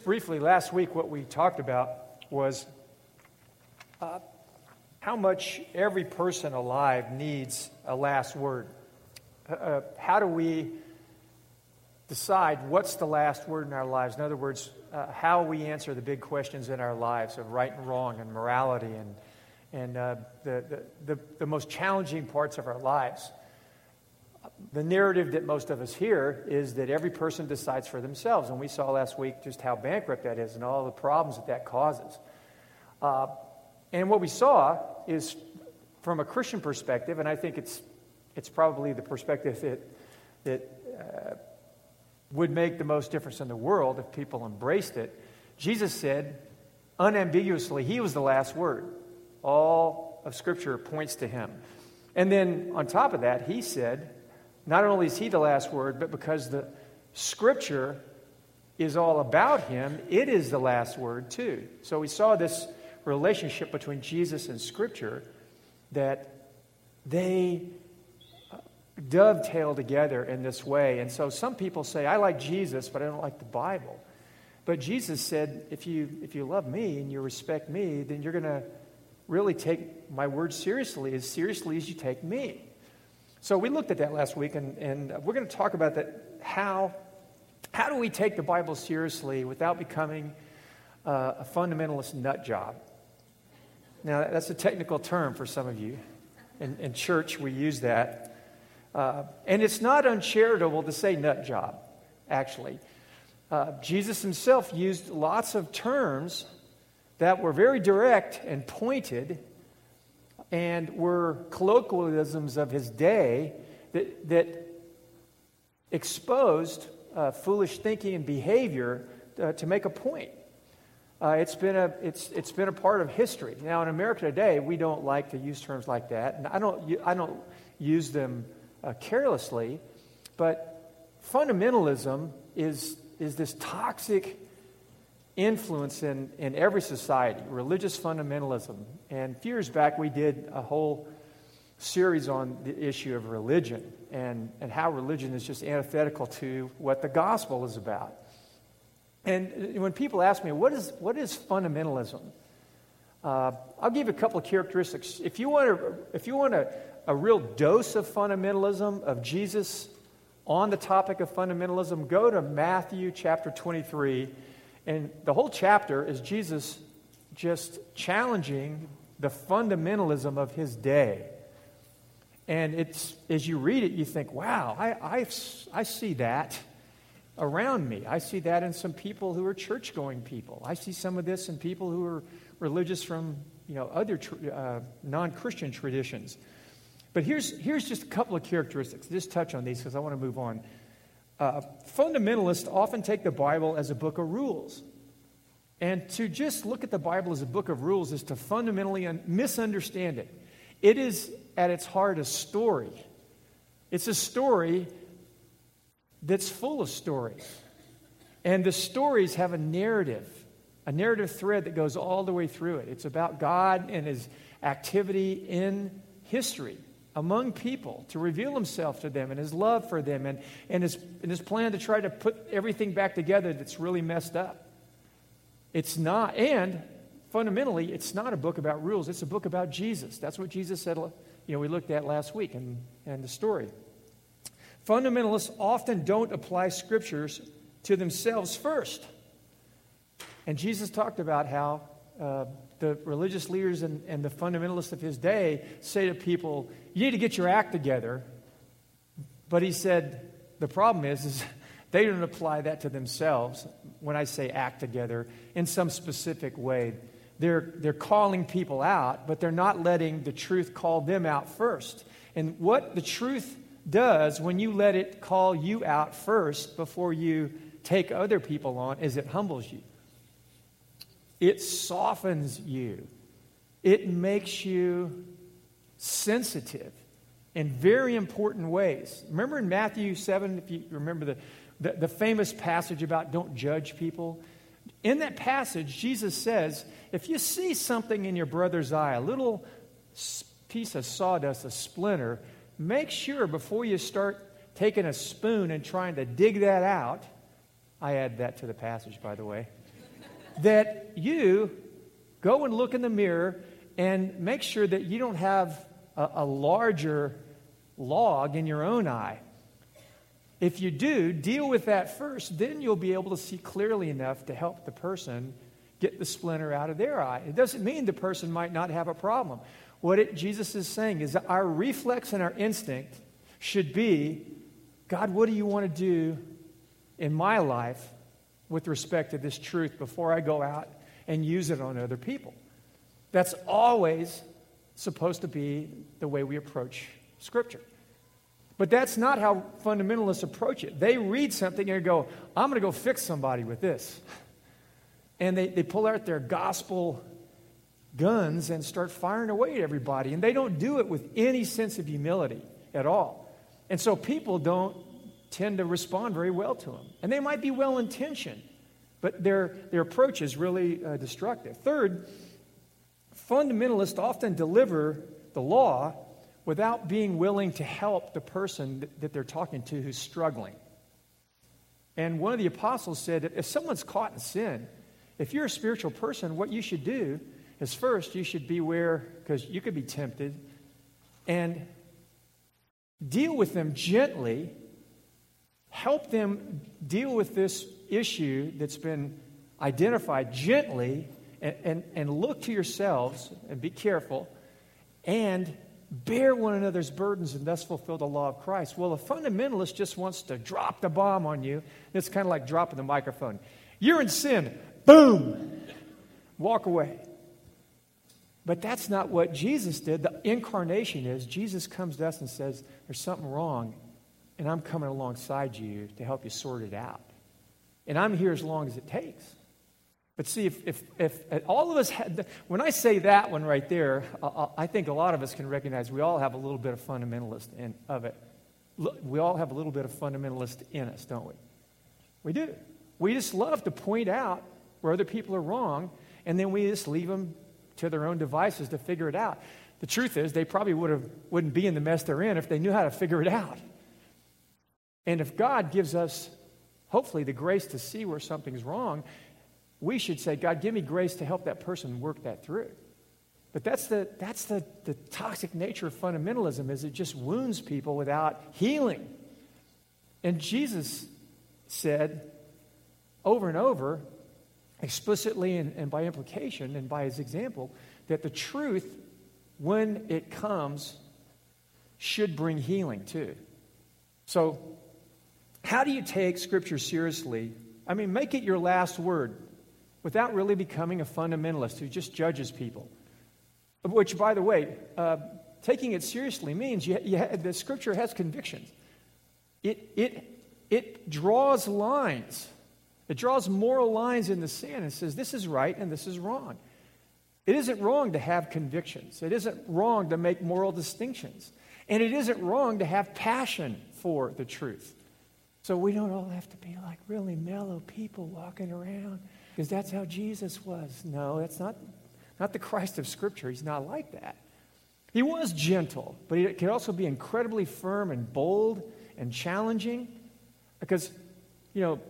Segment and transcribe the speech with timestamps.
[0.00, 1.90] just briefly, last week, what we talked about
[2.30, 2.64] was
[4.00, 4.20] uh,
[4.98, 8.68] how much every person alive needs a last word.
[9.46, 10.70] Uh, uh, how do we
[12.08, 14.16] decide what's the last word in our lives?
[14.16, 17.76] In other words, uh, how we answer the big questions in our lives of right
[17.76, 19.14] and wrong and morality and,
[19.74, 23.30] and uh, the, the, the, the most challenging parts of our lives
[24.72, 28.50] the narrative that most of us hear is that every person decides for themselves.
[28.50, 31.48] And we saw last week just how bankrupt that is and all the problems that
[31.48, 32.18] that causes.
[33.02, 33.26] Uh,
[33.92, 35.34] and what we saw is
[36.02, 37.82] from a Christian perspective, and I think it's,
[38.36, 39.80] it's probably the perspective that,
[40.44, 41.34] that uh,
[42.32, 45.18] would make the most difference in the world if people embraced it.
[45.56, 46.40] Jesus said,
[46.98, 48.94] unambiguously, He was the last word.
[49.42, 51.50] All of Scripture points to Him.
[52.14, 54.14] And then on top of that, He said,
[54.70, 56.68] not only is he the last word, but because the
[57.12, 58.00] scripture
[58.78, 61.66] is all about him, it is the last word too.
[61.82, 62.68] So we saw this
[63.04, 65.24] relationship between Jesus and scripture
[65.90, 66.52] that
[67.04, 67.62] they
[68.52, 68.58] uh,
[69.08, 71.00] dovetail together in this way.
[71.00, 73.98] And so some people say, I like Jesus, but I don't like the Bible.
[74.66, 78.32] But Jesus said, if you, if you love me and you respect me, then you're
[78.32, 78.62] going to
[79.26, 82.69] really take my word seriously, as seriously as you take me.
[83.42, 86.38] So we looked at that last week, and, and we're going to talk about that.
[86.42, 86.94] How,
[87.72, 90.34] how do we take the Bible seriously without becoming
[91.06, 92.76] uh, a fundamentalist nut job?
[94.04, 95.98] Now, that's a technical term for some of you.
[96.60, 98.36] In, in church, we use that.
[98.94, 101.76] Uh, and it's not uncharitable to say nut job,
[102.28, 102.78] actually.
[103.50, 106.44] Uh, Jesus himself used lots of terms
[107.16, 109.38] that were very direct and pointed
[110.52, 113.52] and were colloquialisms of his day
[113.92, 114.66] that, that
[115.90, 119.08] exposed uh, foolish thinking and behavior
[119.40, 120.30] uh, to make a point.
[121.20, 123.54] Uh, it's, been a, it's, it's been a part of history.
[123.62, 126.96] Now, in America today, we don't like to use terms like that, and I don't,
[127.04, 127.38] I don't
[127.78, 128.46] use them
[128.82, 129.80] uh, carelessly,
[130.36, 134.38] but fundamentalism is, is this toxic
[135.46, 138.76] influence in, in every society, religious fundamentalism.
[139.08, 141.08] And a few years back, we did a whole
[141.78, 147.00] series on the issue of religion and, and how religion is just antithetical to what
[147.00, 148.14] the gospel is about.
[149.24, 152.20] And when people ask me, what is, what is fundamentalism?
[153.22, 155.20] Uh, I'll give a couple of characteristics.
[155.22, 156.72] If you want, a, if you want a,
[157.06, 159.88] a real dose of fundamentalism, of Jesus
[160.46, 164.28] on the topic of fundamentalism, go to Matthew chapter 23
[164.86, 166.78] and the whole chapter is Jesus
[167.34, 171.26] just challenging the fundamentalism of his day.
[172.48, 175.26] And it's, as you read it, you think, wow, I, I,
[175.72, 176.58] I see that
[177.38, 178.04] around me.
[178.06, 180.62] I see that in some people who are church going people.
[180.66, 182.24] I see some of this in people who are
[182.58, 183.36] religious from
[183.68, 184.18] you know, other
[184.52, 186.38] uh, non Christian traditions.
[187.12, 189.06] But here's, here's just a couple of characteristics.
[189.06, 190.62] Just touch on these because I want to move on.
[191.40, 191.62] Uh,
[191.96, 194.82] fundamentalists often take the Bible as a book of rules.
[195.80, 199.06] And to just look at the Bible as a book of rules is to fundamentally
[199.06, 200.28] un- misunderstand it.
[200.82, 202.92] It is at its heart a story.
[203.90, 204.86] It's a story
[206.22, 207.48] that's full of stories.
[208.44, 210.28] And the stories have a narrative,
[210.84, 212.88] a narrative thread that goes all the way through it.
[212.88, 214.28] It's about God and his
[214.62, 216.76] activity in history
[217.16, 220.38] among people to reveal himself to them and his love for them and,
[220.68, 224.36] and, his, and his plan to try to put everything back together that's really messed
[224.36, 224.68] up.
[225.72, 226.82] It's not, and
[227.30, 230.18] fundamentally, it's not a book about rules, it's a book about Jesus.
[230.18, 231.12] That's what Jesus said, you
[231.48, 233.68] know, we looked at last week and, in the story.
[234.86, 237.40] Fundamentalists often don't apply scriptures
[237.84, 239.04] to themselves first.
[240.46, 241.82] And Jesus talked about how
[242.20, 242.46] uh,
[242.80, 247.10] the religious leaders and, and the fundamentalists of his day say to people, You need
[247.12, 248.24] to get your act together.
[249.48, 251.44] But he said, The problem is, is
[251.90, 253.66] they don't apply that to themselves
[254.00, 256.94] when I say act together in some specific way.
[257.38, 262.04] They're, they're calling people out, but they're not letting the truth call them out first.
[262.36, 263.56] And what the truth
[263.88, 267.50] does when you let it call you out first before you
[267.82, 269.80] take other people on is it humbles you.
[271.40, 273.08] It softens you.
[273.82, 275.24] It makes you
[275.96, 276.92] sensitive
[277.54, 279.24] in very important ways.
[279.28, 281.36] Remember in Matthew 7, if you remember the,
[281.80, 284.40] the, the, famous passage about don't judge people?
[285.02, 289.64] In that passage, Jesus says, if you see something in your brother's eye, a little
[290.68, 292.38] piece of sawdust, a splinter,
[292.78, 297.24] make sure before you start taking a spoon and trying to dig that out
[298.00, 299.68] I add that to the passage, by the way,
[300.62, 301.70] that you
[302.40, 303.60] go and look in the mirror
[303.98, 305.84] and make sure that you don't have
[306.16, 307.38] a, a larger
[307.96, 309.40] log in your own eye.
[310.60, 314.46] If you do, deal with that first, then you'll be able to see clearly enough
[314.46, 315.54] to help the person
[316.00, 317.42] get the splinter out of their eye.
[317.46, 319.60] It doesn't mean the person might not have a problem.
[320.00, 323.14] What it, Jesus is saying is that our reflex and our instinct
[323.58, 324.46] should be
[325.08, 326.38] God, what do you want to do
[327.18, 328.06] in my life
[328.70, 330.88] with respect to this truth before I go out
[331.28, 332.54] and use it on other people?
[333.32, 334.40] That's always
[334.94, 337.06] supposed to be the way we approach
[337.38, 337.80] Scripture.
[338.78, 340.98] But that's not how fundamentalists approach it.
[340.98, 344.18] They read something and go, I'm going to go fix somebody with this.
[345.38, 347.22] And they, they pull out their gospel
[348.16, 350.32] guns and start firing away at everybody.
[350.32, 352.62] And they don't do it with any sense of humility
[352.94, 353.52] at all.
[353.90, 354.96] And so people don't
[355.50, 357.06] tend to respond very well to them.
[357.22, 358.62] And they might be well intentioned,
[359.20, 361.76] but their, their approach is really uh, destructive.
[361.78, 362.28] Third,
[363.48, 366.14] fundamentalists often deliver the law
[366.64, 370.74] without being willing to help the person that, that they're talking to who's struggling.
[372.16, 374.86] And one of the apostles said that if someone's caught in sin,
[375.38, 377.40] if you're a spiritual person, what you should do
[377.80, 380.54] is first you should beware because you could be tempted
[381.46, 381.86] and
[383.26, 384.70] deal with them gently,
[385.90, 389.38] help them deal with this issue that's been
[389.80, 391.28] identified gently,
[391.60, 394.48] and, and, and look to yourselves and be careful
[395.24, 395.76] and
[396.10, 398.98] bear one another's burdens and thus fulfill the law of Christ.
[398.98, 401.82] Well, a fundamentalist just wants to drop the bomb on you.
[402.12, 403.60] It's kind of like dropping the microphone.
[403.98, 404.76] You're in sin.
[405.04, 405.82] Boom.
[406.58, 407.18] Walk away.
[408.66, 410.22] But that's not what Jesus did.
[410.22, 413.94] The incarnation is Jesus comes to us and says, There's something wrong,
[414.60, 417.22] and I'm coming alongside you to help you sort it out.
[418.06, 419.42] And I'm here as long as it takes.
[420.36, 423.88] But see, if, if, if all of us had, when I say that one right
[423.88, 424.22] there,
[424.76, 427.00] I think a lot of us can recognize we all have a little bit of
[427.00, 428.34] fundamentalist in, of it.
[429.22, 431.54] We all have a little bit of fundamentalist in us, don't we?
[432.42, 432.74] We do.
[433.18, 434.62] We just love to point out
[435.00, 436.10] where other people are wrong,
[436.44, 437.54] and then we just leave them
[437.96, 439.62] to their own devices to figure it out.
[440.00, 442.68] The truth is, they probably would have, wouldn't be in the mess they're in if
[442.68, 443.78] they knew how to figure it out.
[445.26, 446.48] And if God gives us,
[447.08, 449.24] hopefully, the grace to see where something's wrong,
[450.00, 452.90] we should say, God, give me grace to help that person work that through.
[453.72, 458.16] But that's the, that's the, the toxic nature of fundamentalism is it just wounds people
[458.16, 459.28] without healing.
[460.42, 461.26] And Jesus
[461.86, 462.50] said
[463.44, 464.20] over and over,
[465.02, 467.94] explicitly and, and by implication and by his example,
[468.28, 469.18] that the truth,
[469.78, 471.16] when it comes,
[472.18, 473.54] should bring healing too.
[474.46, 474.98] So,
[475.84, 477.72] how do you take Scripture seriously?
[478.06, 479.56] I mean, make it your last word
[480.22, 483.08] without really becoming a fundamentalist who just judges people.
[484.02, 485.38] Which, by the way, uh,
[485.82, 488.90] taking it seriously means you, you the Scripture has convictions.
[489.82, 492.68] It, it, it draws lines
[493.30, 496.36] it draws moral lines in the sand and says, this is right and this is
[496.40, 496.76] wrong.
[497.64, 499.40] It isn't wrong to have convictions.
[499.40, 501.70] It isn't wrong to make moral distinctions.
[502.08, 505.14] And it isn't wrong to have passion for the truth.
[505.82, 509.40] So we don't all have to be like really mellow people walking around
[509.74, 511.22] because that's how Jesus was.
[511.24, 511.96] No, that's not,
[512.58, 513.70] not the Christ of Scripture.
[513.70, 514.56] He's not like that.
[515.32, 520.28] He was gentle, but he could also be incredibly firm and bold and challenging
[520.98, 521.30] because,
[521.94, 522.20] you know,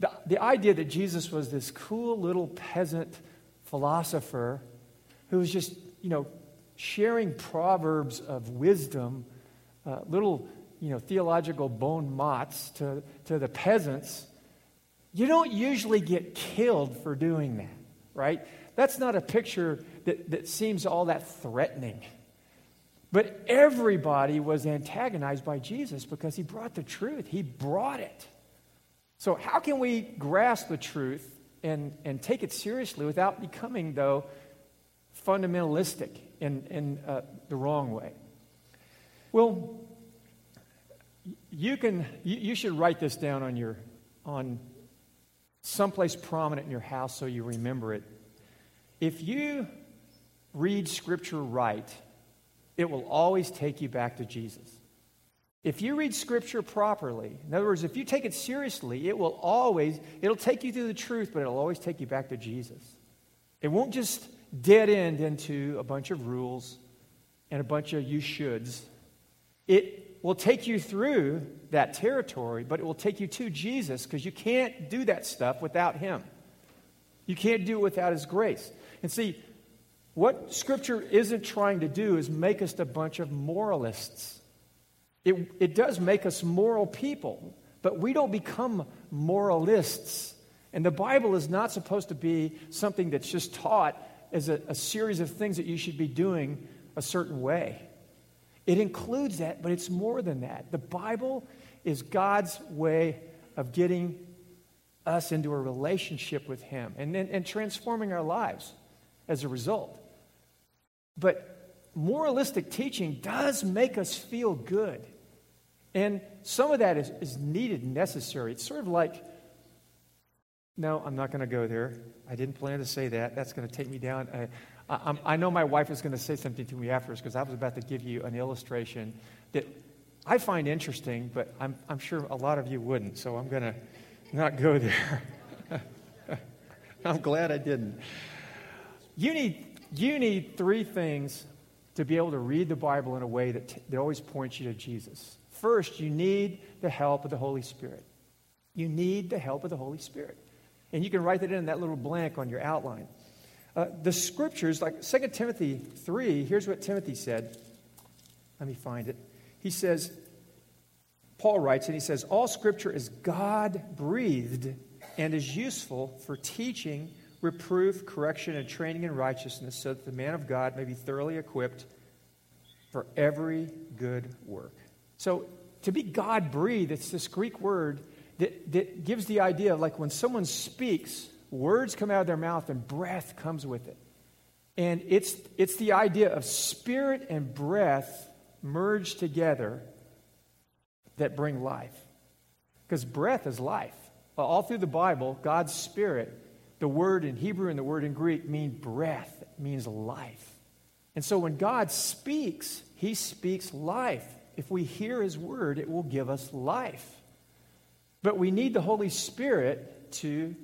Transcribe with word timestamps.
the, 0.00 0.10
the 0.26 0.42
idea 0.42 0.74
that 0.74 0.86
Jesus 0.86 1.30
was 1.30 1.50
this 1.50 1.70
cool 1.70 2.18
little 2.18 2.48
peasant 2.48 3.18
philosopher 3.64 4.62
who 5.30 5.38
was 5.38 5.52
just, 5.52 5.74
you 6.00 6.08
know, 6.08 6.26
sharing 6.76 7.34
proverbs 7.34 8.20
of 8.20 8.48
wisdom, 8.50 9.26
uh, 9.84 9.98
little, 10.08 10.48
you 10.80 10.90
know, 10.90 10.98
theological 10.98 11.68
bon 11.68 12.14
mots 12.14 12.70
to, 12.70 13.02
to 13.26 13.38
the 13.38 13.48
peasants, 13.48 14.26
you 15.12 15.26
don't 15.26 15.52
usually 15.52 16.00
get 16.00 16.34
killed 16.34 16.96
for 17.02 17.14
doing 17.14 17.56
that, 17.56 17.76
right? 18.14 18.46
That's 18.76 18.98
not 18.98 19.16
a 19.16 19.20
picture 19.20 19.84
that, 20.04 20.30
that 20.30 20.48
seems 20.48 20.86
all 20.86 21.06
that 21.06 21.40
threatening. 21.40 22.02
But 23.10 23.44
everybody 23.48 24.38
was 24.38 24.66
antagonized 24.66 25.44
by 25.44 25.58
Jesus 25.58 26.04
because 26.04 26.36
he 26.36 26.42
brought 26.42 26.74
the 26.74 26.82
truth. 26.82 27.26
He 27.26 27.42
brought 27.42 28.00
it. 28.00 28.28
So, 29.16 29.34
how 29.34 29.58
can 29.60 29.78
we 29.78 30.02
grasp 30.02 30.68
the 30.68 30.76
truth 30.76 31.28
and, 31.62 31.96
and 32.04 32.22
take 32.22 32.42
it 32.42 32.52
seriously 32.52 33.06
without 33.06 33.40
becoming, 33.40 33.94
though, 33.94 34.26
fundamentalistic 35.26 36.10
in, 36.38 36.64
in 36.70 36.98
uh, 37.06 37.22
the 37.48 37.56
wrong 37.56 37.92
way? 37.92 38.12
Well, 39.32 39.80
you 41.50 41.76
can 41.76 42.06
you, 42.22 42.36
you 42.36 42.54
should 42.54 42.72
write 42.72 43.00
this 43.00 43.16
down 43.16 43.42
on 43.42 43.56
your 43.56 43.76
on 44.24 44.58
someplace 45.62 46.16
prominent 46.16 46.66
in 46.66 46.70
your 46.70 46.80
house 46.80 47.16
so 47.16 47.26
you 47.26 47.42
remember 47.42 47.94
it. 47.94 48.02
If 49.00 49.22
you 49.22 49.66
read 50.54 50.88
scripture 50.88 51.42
right, 51.42 51.88
it 52.76 52.88
will 52.88 53.06
always 53.08 53.50
take 53.50 53.80
you 53.80 53.88
back 53.88 54.16
to 54.16 54.24
Jesus. 54.24 54.70
If 55.64 55.82
you 55.82 55.96
read 55.96 56.14
scripture 56.14 56.62
properly, 56.62 57.36
in 57.46 57.52
other 57.52 57.66
words, 57.66 57.84
if 57.84 57.96
you 57.96 58.04
take 58.04 58.24
it 58.24 58.32
seriously, 58.32 59.08
it 59.08 59.18
will 59.18 59.38
always, 59.42 60.00
it'll 60.22 60.36
take 60.36 60.62
you 60.62 60.72
through 60.72 60.86
the 60.86 60.94
truth, 60.94 61.30
but 61.34 61.40
it'll 61.40 61.58
always 61.58 61.78
take 61.78 62.00
you 62.00 62.06
back 62.06 62.28
to 62.28 62.36
Jesus. 62.36 62.82
It 63.60 63.68
won't 63.68 63.92
just 63.92 64.26
dead 64.62 64.88
end 64.88 65.20
into 65.20 65.76
a 65.78 65.82
bunch 65.82 66.10
of 66.10 66.28
rules 66.28 66.78
and 67.50 67.60
a 67.60 67.64
bunch 67.64 67.92
of 67.92 68.04
you 68.04 68.20
shoulds. 68.20 68.80
It, 69.66 70.07
will 70.28 70.34
take 70.34 70.66
you 70.66 70.78
through 70.78 71.40
that 71.70 71.94
territory, 71.94 72.62
but 72.62 72.80
it 72.80 72.82
will 72.82 72.92
take 72.92 73.18
you 73.18 73.26
to 73.26 73.48
Jesus 73.48 74.04
because 74.04 74.22
you 74.22 74.30
can't 74.30 74.90
do 74.90 75.06
that 75.06 75.24
stuff 75.24 75.62
without 75.62 75.96
Him. 75.96 76.22
You 77.24 77.34
can't 77.34 77.64
do 77.64 77.78
it 77.78 77.80
without 77.80 78.12
His 78.12 78.26
grace. 78.26 78.70
And 79.02 79.10
see, 79.10 79.42
what 80.12 80.52
Scripture 80.52 81.00
isn't 81.00 81.46
trying 81.46 81.80
to 81.80 81.88
do 81.88 82.18
is 82.18 82.28
make 82.28 82.60
us 82.60 82.78
a 82.78 82.84
bunch 82.84 83.20
of 83.20 83.32
moralists. 83.32 84.38
It, 85.24 85.50
it 85.60 85.74
does 85.74 85.98
make 85.98 86.26
us 86.26 86.42
moral 86.42 86.86
people, 86.86 87.56
but 87.80 87.98
we 87.98 88.12
don't 88.12 88.30
become 88.30 88.86
moralists. 89.10 90.34
And 90.74 90.84
the 90.84 90.90
Bible 90.90 91.36
is 91.36 91.48
not 91.48 91.72
supposed 91.72 92.10
to 92.10 92.14
be 92.14 92.58
something 92.68 93.08
that's 93.08 93.30
just 93.30 93.54
taught 93.54 93.96
as 94.30 94.50
a, 94.50 94.60
a 94.68 94.74
series 94.74 95.20
of 95.20 95.30
things 95.30 95.56
that 95.56 95.64
you 95.64 95.78
should 95.78 95.96
be 95.96 96.06
doing 96.06 96.68
a 96.96 97.00
certain 97.00 97.40
way. 97.40 97.87
It 98.68 98.76
includes 98.78 99.38
that, 99.38 99.62
but 99.62 99.72
it's 99.72 99.88
more 99.88 100.20
than 100.20 100.42
that. 100.42 100.70
The 100.70 100.76
Bible 100.76 101.46
is 101.84 102.02
God's 102.02 102.60
way 102.68 103.18
of 103.56 103.72
getting 103.72 104.26
us 105.06 105.32
into 105.32 105.50
a 105.54 105.58
relationship 105.58 106.46
with 106.46 106.60
Him 106.60 106.94
and, 106.98 107.16
and, 107.16 107.30
and 107.30 107.46
transforming 107.46 108.12
our 108.12 108.20
lives 108.20 108.74
as 109.26 109.42
a 109.42 109.48
result. 109.48 109.98
But 111.16 111.88
moralistic 111.94 112.70
teaching 112.70 113.20
does 113.22 113.64
make 113.64 113.96
us 113.96 114.14
feel 114.14 114.52
good. 114.52 115.02
And 115.94 116.20
some 116.42 116.70
of 116.70 116.80
that 116.80 116.98
is, 116.98 117.10
is 117.22 117.38
needed 117.38 117.82
and 117.82 117.94
necessary. 117.94 118.52
It's 118.52 118.62
sort 118.62 118.80
of 118.80 118.88
like, 118.88 119.24
no, 120.76 121.02
I'm 121.06 121.16
not 121.16 121.30
going 121.30 121.40
to 121.40 121.46
go 121.46 121.66
there. 121.66 121.94
I 122.28 122.36
didn't 122.36 122.56
plan 122.56 122.80
to 122.80 122.86
say 122.86 123.08
that. 123.08 123.34
That's 123.34 123.54
going 123.54 123.66
to 123.66 123.74
take 123.74 123.88
me 123.88 123.96
down. 123.96 124.28
I, 124.88 125.16
I 125.24 125.36
know 125.36 125.50
my 125.50 125.64
wife 125.64 125.90
is 125.90 126.02
going 126.02 126.12
to 126.12 126.18
say 126.18 126.36
something 126.36 126.66
to 126.66 126.74
me 126.74 126.90
afterwards 126.90 127.20
because 127.20 127.36
I 127.36 127.42
was 127.42 127.54
about 127.54 127.74
to 127.74 127.80
give 127.80 128.02
you 128.02 128.22
an 128.22 128.34
illustration 128.34 129.12
that 129.52 129.66
I 130.26 130.38
find 130.38 130.68
interesting, 130.68 131.30
but 131.32 131.54
I'm, 131.60 131.74
I'm 131.88 131.98
sure 131.98 132.26
a 132.30 132.36
lot 132.36 132.58
of 132.58 132.66
you 132.66 132.80
wouldn't. 132.80 133.18
So 133.18 133.36
I'm 133.36 133.48
going 133.48 133.62
to 133.62 133.74
not 134.32 134.56
go 134.56 134.78
there. 134.78 135.22
I'm 137.04 137.20
glad 137.20 137.50
I 137.50 137.58
didn't. 137.58 137.98
You 139.16 139.32
need, 139.34 139.66
you 139.94 140.18
need 140.18 140.56
three 140.56 140.84
things 140.84 141.44
to 141.94 142.04
be 142.04 142.16
able 142.16 142.30
to 142.30 142.38
read 142.38 142.68
the 142.68 142.76
Bible 142.76 143.16
in 143.16 143.22
a 143.22 143.26
way 143.26 143.52
that, 143.52 143.68
t- 143.68 143.82
that 143.88 143.98
always 143.98 144.20
points 144.20 144.60
you 144.60 144.70
to 144.70 144.78
Jesus. 144.78 145.38
First, 145.50 145.98
you 145.98 146.10
need 146.10 146.60
the 146.80 146.88
help 146.88 147.24
of 147.24 147.30
the 147.30 147.36
Holy 147.36 147.62
Spirit. 147.62 148.04
You 148.74 148.88
need 148.88 149.30
the 149.30 149.38
help 149.38 149.64
of 149.64 149.70
the 149.70 149.76
Holy 149.76 149.98
Spirit. 149.98 150.36
And 150.92 151.02
you 151.02 151.10
can 151.10 151.22
write 151.22 151.40
that 151.40 151.50
in 151.50 151.66
that 151.66 151.80
little 151.80 151.96
blank 151.96 152.38
on 152.38 152.48
your 152.48 152.62
outline. 152.62 153.08
Uh, 153.78 153.86
the 154.02 154.10
scriptures, 154.10 154.82
like 154.82 155.02
2 155.02 155.28
Timothy 155.28 155.78
3, 155.78 156.44
here's 156.44 156.66
what 156.66 156.82
Timothy 156.82 157.14
said. 157.14 157.56
Let 158.58 158.68
me 158.68 158.74
find 158.74 159.06
it. 159.06 159.14
He 159.60 159.70
says, 159.70 160.10
Paul 161.38 161.60
writes, 161.60 161.86
and 161.86 161.94
he 161.94 162.00
says, 162.00 162.24
All 162.24 162.48
scripture 162.48 162.90
is 162.90 163.08
God 163.08 163.80
breathed 163.94 164.74
and 165.16 165.32
is 165.32 165.56
useful 165.56 166.20
for 166.26 166.36
teaching, 166.36 167.12
reproof, 167.40 168.04
correction, 168.04 168.56
and 168.56 168.68
training 168.68 169.04
in 169.04 169.14
righteousness, 169.14 169.76
so 169.76 169.94
that 169.94 170.04
the 170.04 170.10
man 170.10 170.34
of 170.34 170.48
God 170.48 170.76
may 170.76 170.82
be 170.82 170.94
thoroughly 170.94 171.38
equipped 171.38 171.84
for 172.90 173.06
every 173.16 173.70
good 173.96 174.34
work. 174.44 174.74
So, 175.18 175.48
to 175.82 175.92
be 175.92 176.02
God 176.02 176.50
breathed, 176.50 176.90
it's 176.90 177.12
this 177.12 177.28
Greek 177.28 177.60
word 177.60 178.00
that, 178.38 178.72
that 178.72 179.04
gives 179.04 179.26
the 179.26 179.38
idea 179.38 179.72
of 179.72 179.78
like 179.78 180.00
when 180.00 180.10
someone 180.10 180.46
speaks, 180.46 181.28
words 181.50 181.94
come 181.94 182.10
out 182.10 182.20
of 182.20 182.26
their 182.26 182.36
mouth 182.36 182.68
and 182.70 182.86
breath 182.86 183.36
comes 183.36 183.66
with 183.66 183.88
it. 183.88 183.96
And 184.76 185.02
it's, 185.08 185.34
it's 185.56 185.76
the 185.76 185.92
idea 185.92 186.32
of 186.32 186.44
spirit 186.44 187.26
and 187.30 187.52
breath 187.52 188.28
merged 188.62 189.18
together 189.18 189.82
that 191.16 191.36
bring 191.36 191.62
life. 191.62 191.94
Because 192.86 193.04
breath 193.04 193.46
is 193.46 193.58
life. 193.58 193.94
All 194.36 194.62
through 194.62 194.78
the 194.78 194.86
Bible, 194.86 195.36
God's 195.42 195.74
spirit, 195.74 196.32
the 196.78 196.86
word 196.86 197.24
in 197.24 197.34
Hebrew 197.34 197.70
and 197.70 197.78
the 197.78 197.82
word 197.82 198.04
in 198.04 198.12
Greek 198.12 198.48
mean 198.48 198.70
breath, 198.70 199.34
it 199.42 199.60
means 199.60 199.86
life. 199.86 200.48
And 201.16 201.24
so 201.24 201.40
when 201.40 201.56
God 201.56 201.90
speaks, 201.90 202.80
he 202.94 203.14
speaks 203.14 203.74
life. 203.74 204.24
If 204.56 204.70
we 204.70 204.84
hear 204.84 205.20
his 205.20 205.36
word, 205.36 205.80
it 205.80 205.90
will 205.90 206.04
give 206.04 206.30
us 206.30 206.52
life. 206.52 207.04
But 208.22 208.38
we 208.38 208.52
need 208.52 208.74
the 208.74 208.80
Holy 208.80 209.08
Spirit 209.08 210.12
to 210.12 210.54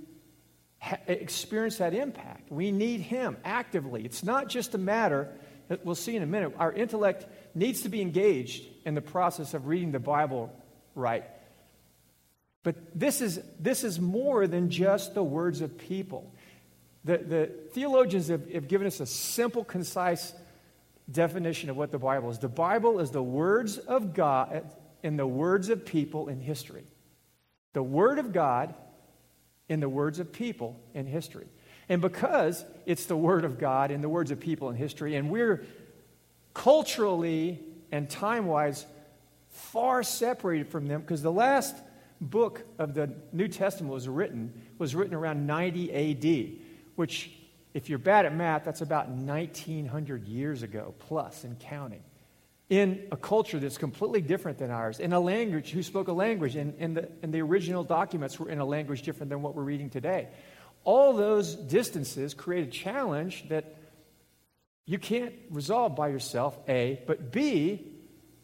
experience 1.07 1.79
that 1.79 1.95
impact. 1.95 2.51
We 2.51 2.73
need 2.73 3.01
Him 3.01 3.37
actively. 3.45 4.05
It's 4.05 4.23
not 4.23 4.49
just 4.49 4.75
a 4.75 4.79
matter, 4.79 5.29
that 5.69 5.85
we'll 5.85 5.95
see 5.95 6.17
in 6.17 6.23
a 6.23 6.27
minute, 6.27 6.55
our 6.59 6.73
intellect 6.73 7.27
needs 7.55 7.83
to 7.83 7.89
be 7.89 8.01
engaged 8.01 8.65
in 8.85 8.95
the 8.95 9.01
process 9.01 9.55
of 9.55 9.67
reading 9.67 9.93
the 9.93 9.99
Bible 9.99 10.55
right. 10.95 11.25
But 12.63 12.77
this 12.95 13.21
is, 13.21 13.41
this 13.61 13.85
is 13.85 14.01
more 14.01 14.47
than 14.47 14.71
just 14.71 15.15
the 15.15 15.23
words 15.23 15.61
of 15.61 15.77
people. 15.77 16.35
The, 17.05 17.19
the 17.19 17.51
theologians 17.73 18.29
have, 18.29 18.51
have 18.51 18.69
given 18.69 18.87
us 18.87 19.01
a 19.01 19.07
simple, 19.07 19.65
concise 19.65 20.33
definition 21.11 21.69
of 21.69 21.77
what 21.77 21.93
the 21.93 21.99
Bible 21.99 22.31
is. 22.31 22.39
The 22.39 22.49
Bible 22.49 23.01
is 23.01 23.11
the 23.11 23.23
words 23.23 23.77
of 23.79 24.15
God 24.15 24.65
and 25.03 25.19
the 25.19 25.27
words 25.27 25.69
of 25.69 25.85
people 25.85 26.29
in 26.29 26.41
history 26.41 26.85
the 27.75 27.83
Word 27.83 28.19
of 28.19 28.33
God 28.33 28.73
in 29.69 29.81
the 29.81 29.89
words 29.89 30.19
of 30.19 30.33
people 30.33 30.81
in 30.95 31.07
history. 31.07 31.47
And 31.89 32.01
because 32.01 32.65
it's 32.87 33.07
the 33.07 33.17
Word 33.17 33.45
of 33.45 33.59
God 33.59 33.91
in 33.91 34.01
the 34.01 34.09
words 34.09 34.31
of 34.31 34.41
people 34.41 34.71
in 34.71 34.77
history, 34.77 35.17
and 35.17 35.31
we're 35.31 35.65
culturally 36.55 37.61
and 37.93 38.09
time 38.09 38.47
wise 38.47 38.87
far 39.51 40.03
separated 40.03 40.69
from 40.69 40.87
them, 40.87 41.01
because 41.01 41.23
the 41.23 41.33
last 41.33 41.77
book 42.21 42.63
of 42.79 42.95
the 42.95 43.13
New 43.33 43.49
Testament 43.49 43.93
was 43.93 44.09
written 44.09 44.53
was 44.79 44.95
written 44.95 45.15
around 45.15 45.47
90 45.47 45.93
AD, 45.93 46.61
which, 46.97 47.31
if 47.75 47.89
you're 47.89 47.99
bad 47.99 48.27
at 48.27 48.35
math, 48.35 48.65
that's 48.65 48.81
about 48.81 49.09
1900 49.09 50.27
years 50.27 50.63
ago 50.63 50.95
plus 50.99 51.45
and 51.45 51.59
counting 51.59 52.03
in 52.71 53.07
a 53.13 53.17
culture 53.17 53.59
that's 53.59 53.79
completely 53.79 54.23
different 54.23 54.59
than 54.59 54.71
ours, 54.71 54.99
in 54.99 55.13
a 55.13 55.21
language 55.21 55.71
who 55.71 55.83
spoke 55.83 56.09
a 56.09 56.13
language, 56.13 56.57
and, 56.57 56.75
and, 56.79 56.97
the, 56.97 57.09
and 57.23 57.33
the 57.33 57.43
original 57.43 57.85
documents 57.85 58.39
were 58.39 58.49
in 58.49 58.59
a 58.59 58.65
language 58.65 59.03
different 59.03 59.31
than 59.31 59.43
what 59.43 59.55
we're 59.55 59.63
reading 59.63 59.91
today. 59.91 60.29
All 60.85 61.13
those 61.15 61.55
distances 61.55 62.35
create 62.35 62.67
a 62.67 62.71
challenge 62.71 63.49
that 63.49 63.77
you 64.87 64.99
can't 64.99 65.35
resolve 65.51 65.97
by 65.97 66.09
yourself, 66.09 66.59
A, 66.69 67.03
but 67.07 67.33
B, 67.33 67.87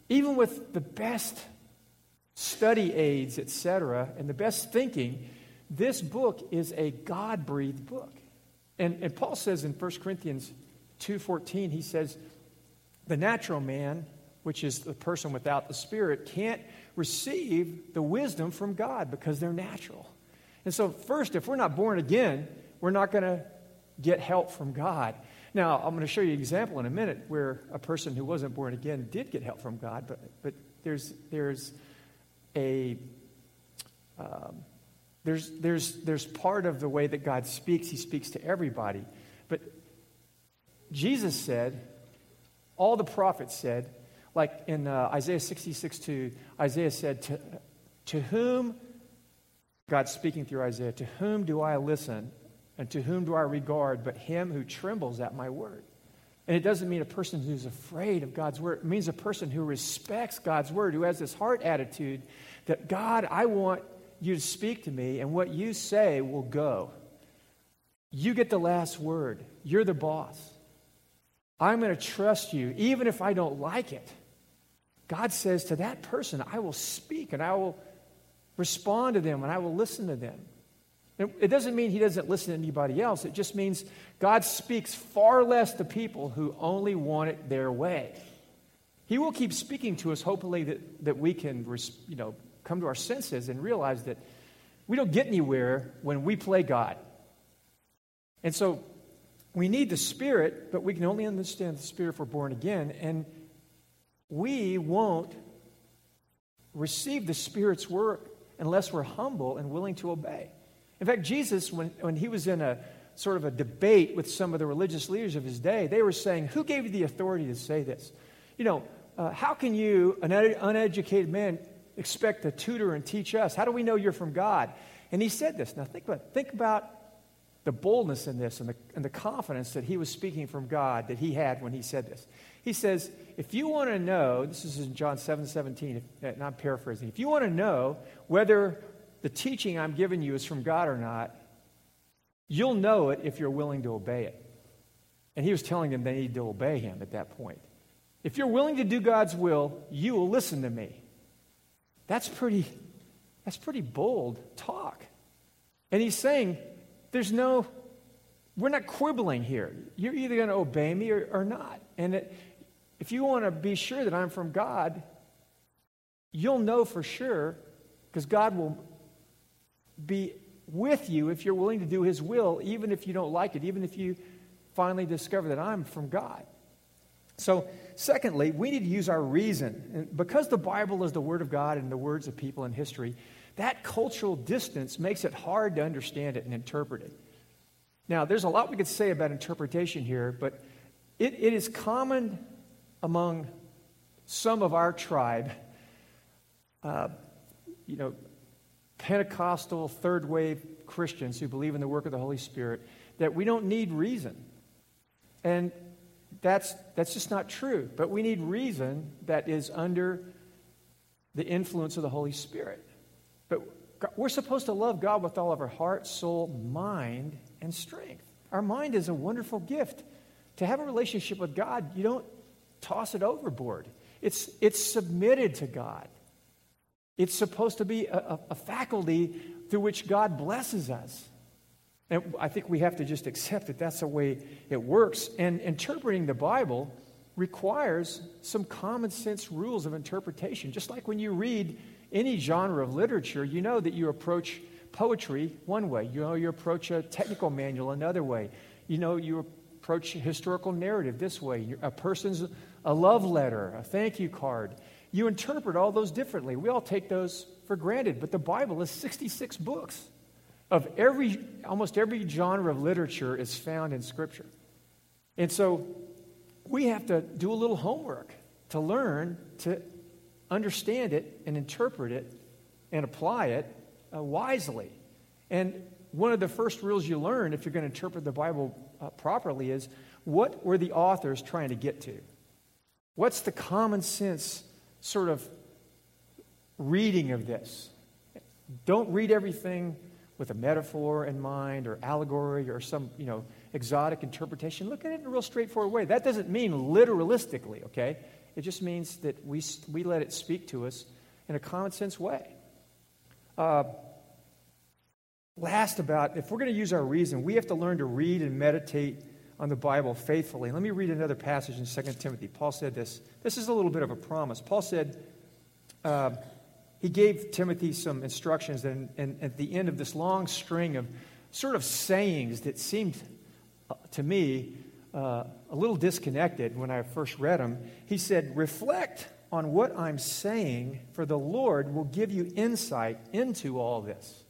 even 0.09 0.35
with 0.35 0.73
the 0.73 0.81
best 0.81 1.39
study 2.35 2.93
aids, 2.93 3.37
etc., 3.37 4.09
and 4.17 4.27
the 4.27 4.33
best 4.33 4.71
thinking, 4.71 5.29
this 5.69 6.01
book 6.01 6.47
is 6.51 6.73
a 6.75 6.91
God 6.91 7.45
breathed 7.45 7.85
book. 7.85 8.13
And, 8.79 9.03
and 9.03 9.15
Paul 9.15 9.35
says 9.35 9.63
in 9.63 9.73
1 9.73 9.91
Corinthians 10.03 10.51
2.14, 10.99 11.71
he 11.71 11.81
says, 11.81 12.17
the 13.07 13.17
natural 13.17 13.59
man, 13.59 14.05
which 14.43 14.63
is 14.63 14.79
the 14.79 14.93
person 14.93 15.31
without 15.31 15.67
the 15.67 15.73
Spirit, 15.73 16.25
can't 16.25 16.61
receive 16.95 17.93
the 17.93 18.01
wisdom 18.01 18.51
from 18.51 18.73
God 18.73 19.11
because 19.11 19.39
they're 19.39 19.53
natural. 19.53 20.09
And 20.65 20.73
so, 20.73 20.89
first, 20.89 21.35
if 21.35 21.47
we're 21.47 21.55
not 21.55 21.75
born 21.75 21.99
again, 21.99 22.47
we're 22.79 22.91
not 22.91 23.11
going 23.11 23.23
to 23.23 23.43
get 24.01 24.19
help 24.19 24.51
from 24.51 24.73
God. 24.73 25.15
Now, 25.53 25.77
I'm 25.83 25.91
going 25.95 26.01
to 26.01 26.07
show 26.07 26.21
you 26.21 26.33
an 26.33 26.39
example 26.39 26.79
in 26.79 26.85
a 26.85 26.89
minute 26.91 27.25
where 27.27 27.61
a 27.71 27.79
person 27.79 28.15
who 28.15 28.23
wasn't 28.23 28.55
born 28.55 28.73
again 28.73 29.07
did 29.11 29.31
get 29.31 29.43
help 29.43 29.61
from 29.61 29.77
God, 29.77 30.05
but, 30.07 30.19
but 30.41 30.53
there's, 30.83 31.13
there's 31.29 31.71
a. 32.55 32.97
Um, 34.17 34.63
there's, 35.23 35.51
there's, 35.59 35.95
there's 35.97 36.25
part 36.25 36.65
of 36.65 36.79
the 36.79 36.89
way 36.89 37.05
that 37.05 37.23
God 37.23 37.45
speaks, 37.45 37.89
He 37.89 37.97
speaks 37.97 38.31
to 38.31 38.43
everybody. 38.43 39.03
But 39.49 39.61
Jesus 40.91 41.35
said, 41.35 41.87
all 42.81 42.97
the 42.97 43.03
prophets 43.03 43.55
said, 43.55 43.93
like 44.33 44.63
in 44.65 44.87
uh, 44.87 45.11
Isaiah 45.13 45.39
66 45.39 45.99
2, 45.99 46.31
Isaiah 46.59 46.89
said, 46.89 47.21
to, 47.21 47.39
to 48.07 48.21
whom, 48.21 48.75
God 49.87 50.09
speaking 50.09 50.45
through 50.45 50.63
Isaiah, 50.63 50.91
to 50.93 51.05
whom 51.19 51.45
do 51.45 51.61
I 51.61 51.77
listen 51.77 52.31
and 52.79 52.89
to 52.89 52.99
whom 53.03 53.25
do 53.25 53.35
I 53.35 53.41
regard 53.41 54.03
but 54.03 54.17
him 54.17 54.51
who 54.51 54.63
trembles 54.63 55.19
at 55.19 55.35
my 55.35 55.51
word? 55.51 55.83
And 56.47 56.57
it 56.57 56.61
doesn't 56.61 56.89
mean 56.89 57.03
a 57.03 57.05
person 57.05 57.43
who's 57.43 57.67
afraid 57.67 58.23
of 58.23 58.33
God's 58.33 58.59
word. 58.59 58.79
It 58.79 58.85
means 58.85 59.07
a 59.07 59.13
person 59.13 59.51
who 59.51 59.63
respects 59.63 60.39
God's 60.39 60.71
word, 60.71 60.95
who 60.95 61.03
has 61.03 61.19
this 61.19 61.35
heart 61.35 61.61
attitude 61.61 62.23
that, 62.65 62.89
God, 62.89 63.27
I 63.29 63.45
want 63.45 63.83
you 64.21 64.33
to 64.33 64.41
speak 64.41 64.85
to 64.85 64.91
me, 64.91 65.19
and 65.19 65.33
what 65.33 65.49
you 65.49 65.73
say 65.73 66.21
will 66.21 66.41
go. 66.41 66.89
You 68.09 68.33
get 68.33 68.49
the 68.49 68.59
last 68.59 68.99
word. 68.99 69.45
You're 69.63 69.85
the 69.85 69.93
boss. 69.93 70.50
I'm 71.61 71.79
going 71.79 71.95
to 71.95 72.01
trust 72.01 72.53
you, 72.53 72.73
even 72.75 73.05
if 73.05 73.21
I 73.21 73.33
don't 73.33 73.61
like 73.61 73.93
it. 73.93 74.11
God 75.07 75.31
says 75.31 75.65
to 75.65 75.75
that 75.75 76.01
person, 76.01 76.43
I 76.51 76.59
will 76.59 76.73
speak 76.73 77.33
and 77.33 77.43
I 77.43 77.53
will 77.53 77.77
respond 78.57 79.13
to 79.13 79.21
them 79.21 79.43
and 79.43 79.51
I 79.51 79.59
will 79.59 79.75
listen 79.75 80.07
to 80.07 80.15
them. 80.15 80.39
It 81.19 81.49
doesn't 81.49 81.75
mean 81.75 81.91
he 81.91 81.99
doesn't 81.99 82.29
listen 82.29 82.53
to 82.53 82.57
anybody 82.57 82.99
else. 82.99 83.25
It 83.25 83.33
just 83.33 83.53
means 83.53 83.85
God 84.17 84.43
speaks 84.43 84.95
far 84.95 85.43
less 85.43 85.73
to 85.73 85.85
people 85.85 86.29
who 86.29 86.55
only 86.57 86.95
want 86.95 87.29
it 87.29 87.47
their 87.47 87.71
way. 87.71 88.15
He 89.05 89.19
will 89.19 89.31
keep 89.31 89.53
speaking 89.53 89.97
to 89.97 90.13
us, 90.13 90.23
hopefully, 90.23 90.63
that, 90.63 91.05
that 91.05 91.17
we 91.19 91.35
can 91.35 91.67
you 92.07 92.15
know, 92.15 92.33
come 92.63 92.79
to 92.79 92.87
our 92.87 92.95
senses 92.95 93.49
and 93.49 93.61
realize 93.61 94.03
that 94.03 94.17
we 94.87 94.97
don't 94.97 95.11
get 95.11 95.27
anywhere 95.27 95.91
when 96.01 96.23
we 96.23 96.37
play 96.37 96.63
God. 96.63 96.97
And 98.41 98.55
so 98.55 98.83
we 99.53 99.67
need 99.67 99.89
the 99.89 99.97
Spirit, 99.97 100.71
but 100.71 100.83
we 100.83 100.93
can 100.93 101.03
only 101.05 101.25
understand 101.25 101.77
the 101.77 101.83
Spirit 101.83 102.11
if 102.11 102.19
we're 102.19 102.25
born 102.25 102.51
again. 102.51 102.91
And 103.01 103.25
we 104.29 104.77
won't 104.77 105.33
receive 106.73 107.27
the 107.27 107.33
Spirit's 107.33 107.89
work 107.89 108.29
unless 108.59 108.93
we're 108.93 109.03
humble 109.03 109.57
and 109.57 109.69
willing 109.69 109.95
to 109.95 110.11
obey. 110.11 110.49
In 110.99 111.07
fact, 111.07 111.23
Jesus, 111.23 111.71
when, 111.71 111.89
when 111.99 112.15
he 112.15 112.27
was 112.27 112.47
in 112.47 112.61
a 112.61 112.77
sort 113.15 113.35
of 113.35 113.43
a 113.43 113.51
debate 113.51 114.15
with 114.15 114.29
some 114.29 114.53
of 114.53 114.59
the 114.59 114.65
religious 114.65 115.09
leaders 115.09 115.35
of 115.35 115.43
his 115.43 115.59
day, 115.59 115.87
they 115.87 116.01
were 116.01 116.11
saying, 116.11 116.47
Who 116.47 116.63
gave 116.63 116.85
you 116.85 116.89
the 116.89 117.03
authority 117.03 117.47
to 117.47 117.55
say 117.55 117.83
this? 117.83 118.11
You 118.57 118.65
know, 118.65 118.83
uh, 119.17 119.31
how 119.31 119.53
can 119.53 119.75
you, 119.75 120.17
an 120.21 120.31
uneducated 120.31 121.29
man, 121.29 121.59
expect 121.97 122.43
to 122.43 122.51
tutor 122.51 122.95
and 122.95 123.05
teach 123.05 123.35
us? 123.35 123.53
How 123.53 123.65
do 123.65 123.71
we 123.71 123.83
know 123.83 123.95
you're 123.95 124.11
from 124.13 124.31
God? 124.31 124.71
And 125.11 125.21
he 125.21 125.27
said 125.27 125.57
this. 125.57 125.75
Now, 125.75 125.83
think 125.83 126.05
about, 126.05 126.33
think 126.33 126.53
about 126.53 126.89
the 127.63 127.71
boldness 127.71 128.27
in 128.27 128.39
this 128.39 128.59
and 128.59 128.69
the, 128.69 128.75
and 128.95 129.05
the 129.05 129.09
confidence 129.09 129.73
that 129.73 129.83
he 129.83 129.97
was 129.97 130.09
speaking 130.09 130.47
from 130.47 130.67
God 130.67 131.09
that 131.09 131.19
he 131.19 131.33
had 131.33 131.61
when 131.61 131.73
he 131.73 131.81
said 131.81 132.07
this. 132.09 132.25
He 132.63 132.73
says, 132.73 133.11
if 133.37 133.53
you 133.53 133.67
want 133.67 133.89
to 133.89 133.99
know, 133.99 134.45
this 134.45 134.65
is 134.65 134.79
in 134.79 134.95
John 134.95 135.17
7 135.17 135.45
17, 135.45 136.01
and 136.21 136.41
uh, 136.41 136.45
I'm 136.45 136.53
paraphrasing, 136.53 137.07
if 137.07 137.19
you 137.19 137.29
want 137.29 137.43
to 137.43 137.49
know 137.49 137.97
whether 138.27 138.83
the 139.21 139.29
teaching 139.29 139.77
I'm 139.77 139.93
giving 139.93 140.21
you 140.21 140.33
is 140.33 140.45
from 140.45 140.63
God 140.63 140.87
or 140.87 140.97
not, 140.97 141.35
you'll 142.47 142.73
know 142.73 143.11
it 143.11 143.21
if 143.23 143.39
you're 143.39 143.49
willing 143.49 143.83
to 143.83 143.93
obey 143.93 144.25
it. 144.25 144.45
And 145.35 145.45
he 145.45 145.51
was 145.51 145.61
telling 145.61 145.91
them 145.91 146.03
they 146.03 146.15
need 146.15 146.33
to 146.33 146.47
obey 146.47 146.79
him 146.79 146.99
at 147.01 147.11
that 147.11 147.37
point. 147.37 147.59
If 148.23 148.37
you're 148.37 148.47
willing 148.47 148.77
to 148.77 148.83
do 148.83 148.99
God's 148.99 149.35
will, 149.35 149.83
you 149.89 150.15
will 150.15 150.29
listen 150.29 150.63
to 150.63 150.69
me. 150.69 150.95
That's 152.07 152.27
pretty, 152.27 152.65
that's 153.45 153.57
pretty 153.57 153.81
bold 153.81 154.39
talk. 154.57 155.03
And 155.91 156.01
he's 156.01 156.17
saying, 156.17 156.57
there's 157.11 157.31
no, 157.31 157.65
we're 158.57 158.69
not 158.69 158.87
quibbling 158.87 159.43
here. 159.43 159.75
You're 159.95 160.15
either 160.15 160.35
going 160.35 160.49
to 160.49 160.55
obey 160.55 160.93
me 160.93 161.11
or, 161.11 161.27
or 161.31 161.45
not. 161.45 161.81
And 161.97 162.15
it, 162.15 162.35
if 162.99 163.11
you 163.11 163.23
want 163.23 163.45
to 163.45 163.51
be 163.51 163.75
sure 163.75 164.03
that 164.03 164.13
I'm 164.13 164.29
from 164.29 164.51
God, 164.51 165.03
you'll 166.31 166.59
know 166.59 166.85
for 166.85 167.03
sure 167.03 167.57
because 168.09 168.25
God 168.25 168.55
will 168.55 168.77
be 170.05 170.33
with 170.67 171.09
you 171.09 171.29
if 171.29 171.43
you're 171.45 171.53
willing 171.53 171.79
to 171.79 171.85
do 171.85 172.03
His 172.03 172.21
will, 172.21 172.59
even 172.63 172.91
if 172.91 173.07
you 173.07 173.13
don't 173.13 173.31
like 173.31 173.55
it, 173.55 173.63
even 173.63 173.83
if 173.83 173.97
you 173.97 174.15
finally 174.73 175.05
discover 175.05 175.49
that 175.49 175.59
I'm 175.59 175.83
from 175.83 176.09
God. 176.09 176.45
So, 177.37 177.67
secondly, 177.95 178.51
we 178.51 178.71
need 178.71 178.83
to 178.83 178.89
use 178.89 179.09
our 179.09 179.21
reason. 179.21 179.91
And 179.93 180.15
because 180.15 180.47
the 180.47 180.57
Bible 180.57 181.03
is 181.03 181.11
the 181.11 181.21
Word 181.21 181.41
of 181.41 181.49
God 181.49 181.77
and 181.77 181.91
the 181.91 181.97
words 181.97 182.27
of 182.27 182.37
people 182.37 182.65
in 182.65 182.71
history, 182.71 183.15
that 183.55 183.83
cultural 183.83 184.35
distance 184.35 184.97
makes 184.99 185.25
it 185.25 185.33
hard 185.33 185.75
to 185.75 185.83
understand 185.83 186.37
it 186.37 186.45
and 186.45 186.53
interpret 186.53 187.01
it. 187.01 187.19
Now, 188.07 188.25
there's 188.25 188.43
a 188.43 188.49
lot 188.49 188.69
we 188.69 188.77
could 188.77 188.87
say 188.87 189.09
about 189.09 189.31
interpretation 189.31 190.03
here, 190.03 190.35
but 190.37 190.61
it, 191.19 191.33
it 191.33 191.53
is 191.53 191.69
common 191.69 192.39
among 193.03 193.47
some 194.25 194.63
of 194.63 194.73
our 194.73 194.93
tribe, 194.93 195.51
uh, 196.83 197.09
you 197.85 197.95
know, 197.95 198.13
Pentecostal 198.97 199.87
third 199.87 200.27
wave 200.27 200.65
Christians 200.85 201.39
who 201.39 201.47
believe 201.47 201.73
in 201.75 201.81
the 201.81 201.87
work 201.87 202.05
of 202.05 202.11
the 202.11 202.17
Holy 202.17 202.37
Spirit, 202.37 202.81
that 203.17 203.33
we 203.33 203.45
don't 203.45 203.65
need 203.65 203.91
reason. 203.91 204.35
And 205.43 205.71
that's, 206.41 206.73
that's 206.95 207.13
just 207.13 207.31
not 207.31 207.49
true. 207.49 207.89
But 207.95 208.09
we 208.09 208.21
need 208.21 208.39
reason 208.41 209.11
that 209.25 209.49
is 209.49 209.71
under 209.73 210.23
the 211.33 211.45
influence 211.45 211.97
of 211.97 212.03
the 212.03 212.09
Holy 212.09 212.31
Spirit. 212.31 212.85
We're 214.15 214.29
supposed 214.29 214.65
to 214.67 214.73
love 214.73 214.99
God 214.99 215.23
with 215.23 215.37
all 215.37 215.51
of 215.51 215.61
our 215.61 215.67
heart, 215.67 216.07
soul, 216.07 216.47
mind, 216.71 217.37
and 217.61 217.73
strength. 217.73 218.23
Our 218.51 218.61
mind 218.61 218.95
is 218.95 219.09
a 219.09 219.13
wonderful 219.13 219.59
gift. 219.59 220.03
To 220.57 220.65
have 220.65 220.79
a 220.79 220.83
relationship 220.83 221.37
with 221.37 221.55
God, 221.55 221.95
you 221.95 222.03
don't 222.03 222.25
toss 222.81 223.15
it 223.15 223.23
overboard. 223.23 223.87
It's, 224.21 224.49
it's 224.59 224.83
submitted 224.83 225.55
to 225.55 225.67
God. 225.67 226.07
It's 227.17 227.33
supposed 227.33 227.77
to 227.79 227.85
be 227.85 228.07
a, 228.07 228.39
a, 228.49 228.55
faculty 228.55 229.39
through 229.69 229.81
which 229.81 230.07
God 230.07 230.37
blesses 230.37 230.89
us. 230.89 231.29
And 232.09 232.35
I 232.39 232.49
think 232.49 232.67
we 232.67 232.79
have 232.79 232.97
to 232.97 233.05
just 233.05 233.27
accept 233.27 233.67
that 233.67 233.77
that's 233.77 234.01
the 234.01 234.07
way 234.07 234.39
it 234.69 234.81
works. 234.81 235.29
And 235.39 235.61
interpreting 235.61 236.25
the 236.25 236.33
Bible 236.33 236.91
requires 237.35 238.21
some 238.41 238.65
common 238.65 239.11
sense 239.11 239.51
rules 239.51 239.85
of 239.85 239.93
interpretation. 239.93 240.71
Just 240.71 240.89
like 240.89 241.07
when 241.07 241.19
you 241.19 241.31
read 241.31 241.77
any 242.11 242.37
genre 242.37 242.83
of 242.83 242.93
literature, 242.93 243.43
you 243.43 243.61
know 243.61 243.79
that 243.79 243.93
you 243.93 244.09
approach 244.09 244.61
poetry 244.91 245.55
one 245.65 245.89
way, 245.89 246.09
you 246.11 246.21
know 246.21 246.33
you 246.33 246.49
approach 246.49 246.91
a 246.91 247.01
technical 247.01 247.49
manual 247.49 247.91
another 247.91 248.23
way, 248.23 248.49
you 248.87 248.97
know 248.97 249.15
you 249.15 249.45
approach 249.81 250.13
historical 250.13 250.71
narrative 250.71 251.17
this 251.17 251.41
way, 251.41 251.75
a 251.81 251.91
person's 251.91 252.43
a 252.85 252.93
love 252.93 253.23
letter, 253.23 253.73
a 253.77 253.83
thank 253.83 254.19
you 254.19 254.29
card. 254.29 254.75
You 255.11 255.27
interpret 255.27 255.75
all 255.75 255.91
those 255.91 256.11
differently. 256.11 256.55
We 256.55 256.69
all 256.69 256.81
take 256.81 257.09
those 257.09 257.45
for 257.67 257.75
granted, 257.75 258.19
but 258.19 258.31
the 258.31 258.39
Bible 258.39 258.81
is 258.81 258.89
66 258.89 259.57
books 259.57 260.01
of 260.69 260.87
every 260.97 261.37
almost 261.65 261.97
every 261.97 262.27
genre 262.27 262.71
of 262.71 262.81
literature 262.81 263.35
is 263.35 263.55
found 263.55 263.93
in 263.93 264.01
scripture. 264.01 264.45
And 265.37 265.51
so 265.51 265.85
we 266.65 266.85
have 266.87 267.07
to 267.07 267.21
do 267.21 267.51
a 267.51 267.55
little 267.55 267.75
homework 267.75 268.33
to 268.69 268.79
learn 268.79 269.37
to 269.59 269.81
understand 270.51 271.13
it 271.13 271.41
and 271.45 271.57
interpret 271.57 272.11
it 272.11 272.31
and 272.91 273.03
apply 273.03 273.47
it 273.47 273.75
uh, 274.15 274.21
wisely. 274.21 274.91
And 275.49 275.73
one 276.11 276.33
of 276.33 276.39
the 276.39 276.47
first 276.47 276.83
rules 276.83 277.07
you 277.07 277.17
learn 277.19 277.53
if 277.53 277.65
you're 277.65 277.71
going 277.71 277.89
to 277.89 277.93
interpret 277.93 278.25
the 278.25 278.31
Bible 278.31 278.77
uh, 279.01 279.09
properly 279.11 279.71
is 279.71 279.87
what 280.25 280.63
were 280.65 280.77
the 280.77 280.91
authors 280.91 281.41
trying 281.41 281.69
to 281.69 281.75
get 281.75 282.01
to? 282.01 282.19
What's 283.15 283.41
the 283.41 283.51
common 283.51 284.01
sense 284.01 284.63
sort 284.99 285.29
of 285.29 285.47
reading 286.77 287.31
of 287.31 287.47
this? 287.47 287.89
Don't 288.85 289.09
read 289.09 289.31
everything 289.31 289.95
with 290.37 290.49
a 290.49 290.55
metaphor 290.55 291.25
in 291.25 291.39
mind 291.39 291.87
or 291.87 291.99
allegory 292.01 292.69
or 292.69 292.79
some, 292.79 293.09
you 293.17 293.25
know, 293.25 293.45
exotic 293.73 294.23
interpretation. 294.23 294.89
Look 294.89 295.05
at 295.05 295.11
it 295.11 295.19
in 295.19 295.25
a 295.25 295.29
real 295.29 295.41
straightforward 295.41 295.93
way. 295.93 296.05
That 296.05 296.23
doesn't 296.23 296.49
mean 296.49 296.71
literalistically, 296.71 297.85
okay? 297.85 298.17
It 298.55 298.61
just 298.61 298.81
means 298.81 299.17
that 299.17 299.45
we, 299.45 299.61
we 299.91 300.03
let 300.03 300.21
it 300.21 300.33
speak 300.33 300.67
to 300.69 300.85
us 300.85 301.05
in 301.47 301.55
a 301.55 301.59
common 301.59 301.91
sense 301.91 302.19
way. 302.19 302.55
Uh, 303.57 303.83
last, 305.57 305.99
about 305.99 306.37
if 306.37 306.51
we're 306.51 306.57
going 306.57 306.71
to 306.71 306.77
use 306.77 306.93
our 306.93 307.03
reason, 307.03 307.43
we 307.43 307.55
have 307.55 307.67
to 307.67 307.75
learn 307.75 307.97
to 307.99 308.05
read 308.05 308.41
and 308.41 308.57
meditate 308.57 309.21
on 309.59 309.69
the 309.69 309.75
Bible 309.75 310.15
faithfully. 310.15 310.71
Let 310.71 310.81
me 310.81 310.89
read 310.89 311.11
another 311.11 311.35
passage 311.35 311.77
in 311.77 311.85
2 311.85 312.13
Timothy. 312.13 312.47
Paul 312.47 312.71
said 312.71 312.95
this. 312.95 313.21
This 313.43 313.57
is 313.57 313.67
a 313.67 313.73
little 313.73 313.91
bit 313.91 314.01
of 314.01 314.09
a 314.09 314.15
promise. 314.15 314.59
Paul 314.59 314.81
said, 314.81 315.23
uh, 316.03 316.31
he 316.99 317.09
gave 317.09 317.51
Timothy 317.51 317.93
some 317.93 318.23
instructions, 318.23 318.85
and, 318.85 319.09
and, 319.17 319.37
at 319.41 319.57
the 319.57 319.73
end 319.73 319.89
of 319.89 319.97
this 319.97 320.15
long 320.15 320.47
string 320.47 320.97
of 320.97 321.07
sort 321.51 321.75
of 321.75 321.83
sayings 321.83 322.61
that 322.61 322.79
seemed 322.79 323.15
uh, 323.89 323.95
to 324.11 324.23
me 324.23 324.77
uh, 325.13 325.43
a 325.69 325.75
little 325.75 325.95
disconnected 325.95 326.77
when 326.77 326.91
I 326.91 327.03
first 327.03 327.39
read 327.39 327.59
them, 327.59 327.79
he 328.05 328.17
said, 328.17 328.55
Reflect 328.55 329.27
on 329.51 329.73
what 329.73 329.97
I'm 329.97 330.17
saying, 330.17 330.99
for 331.13 331.25
the 331.25 331.37
Lord 331.37 331.93
will 331.93 332.05
give 332.05 332.31
you 332.31 332.51
insight 332.55 333.19
into 333.33 333.79
all 333.79 334.01
this. 334.01 334.43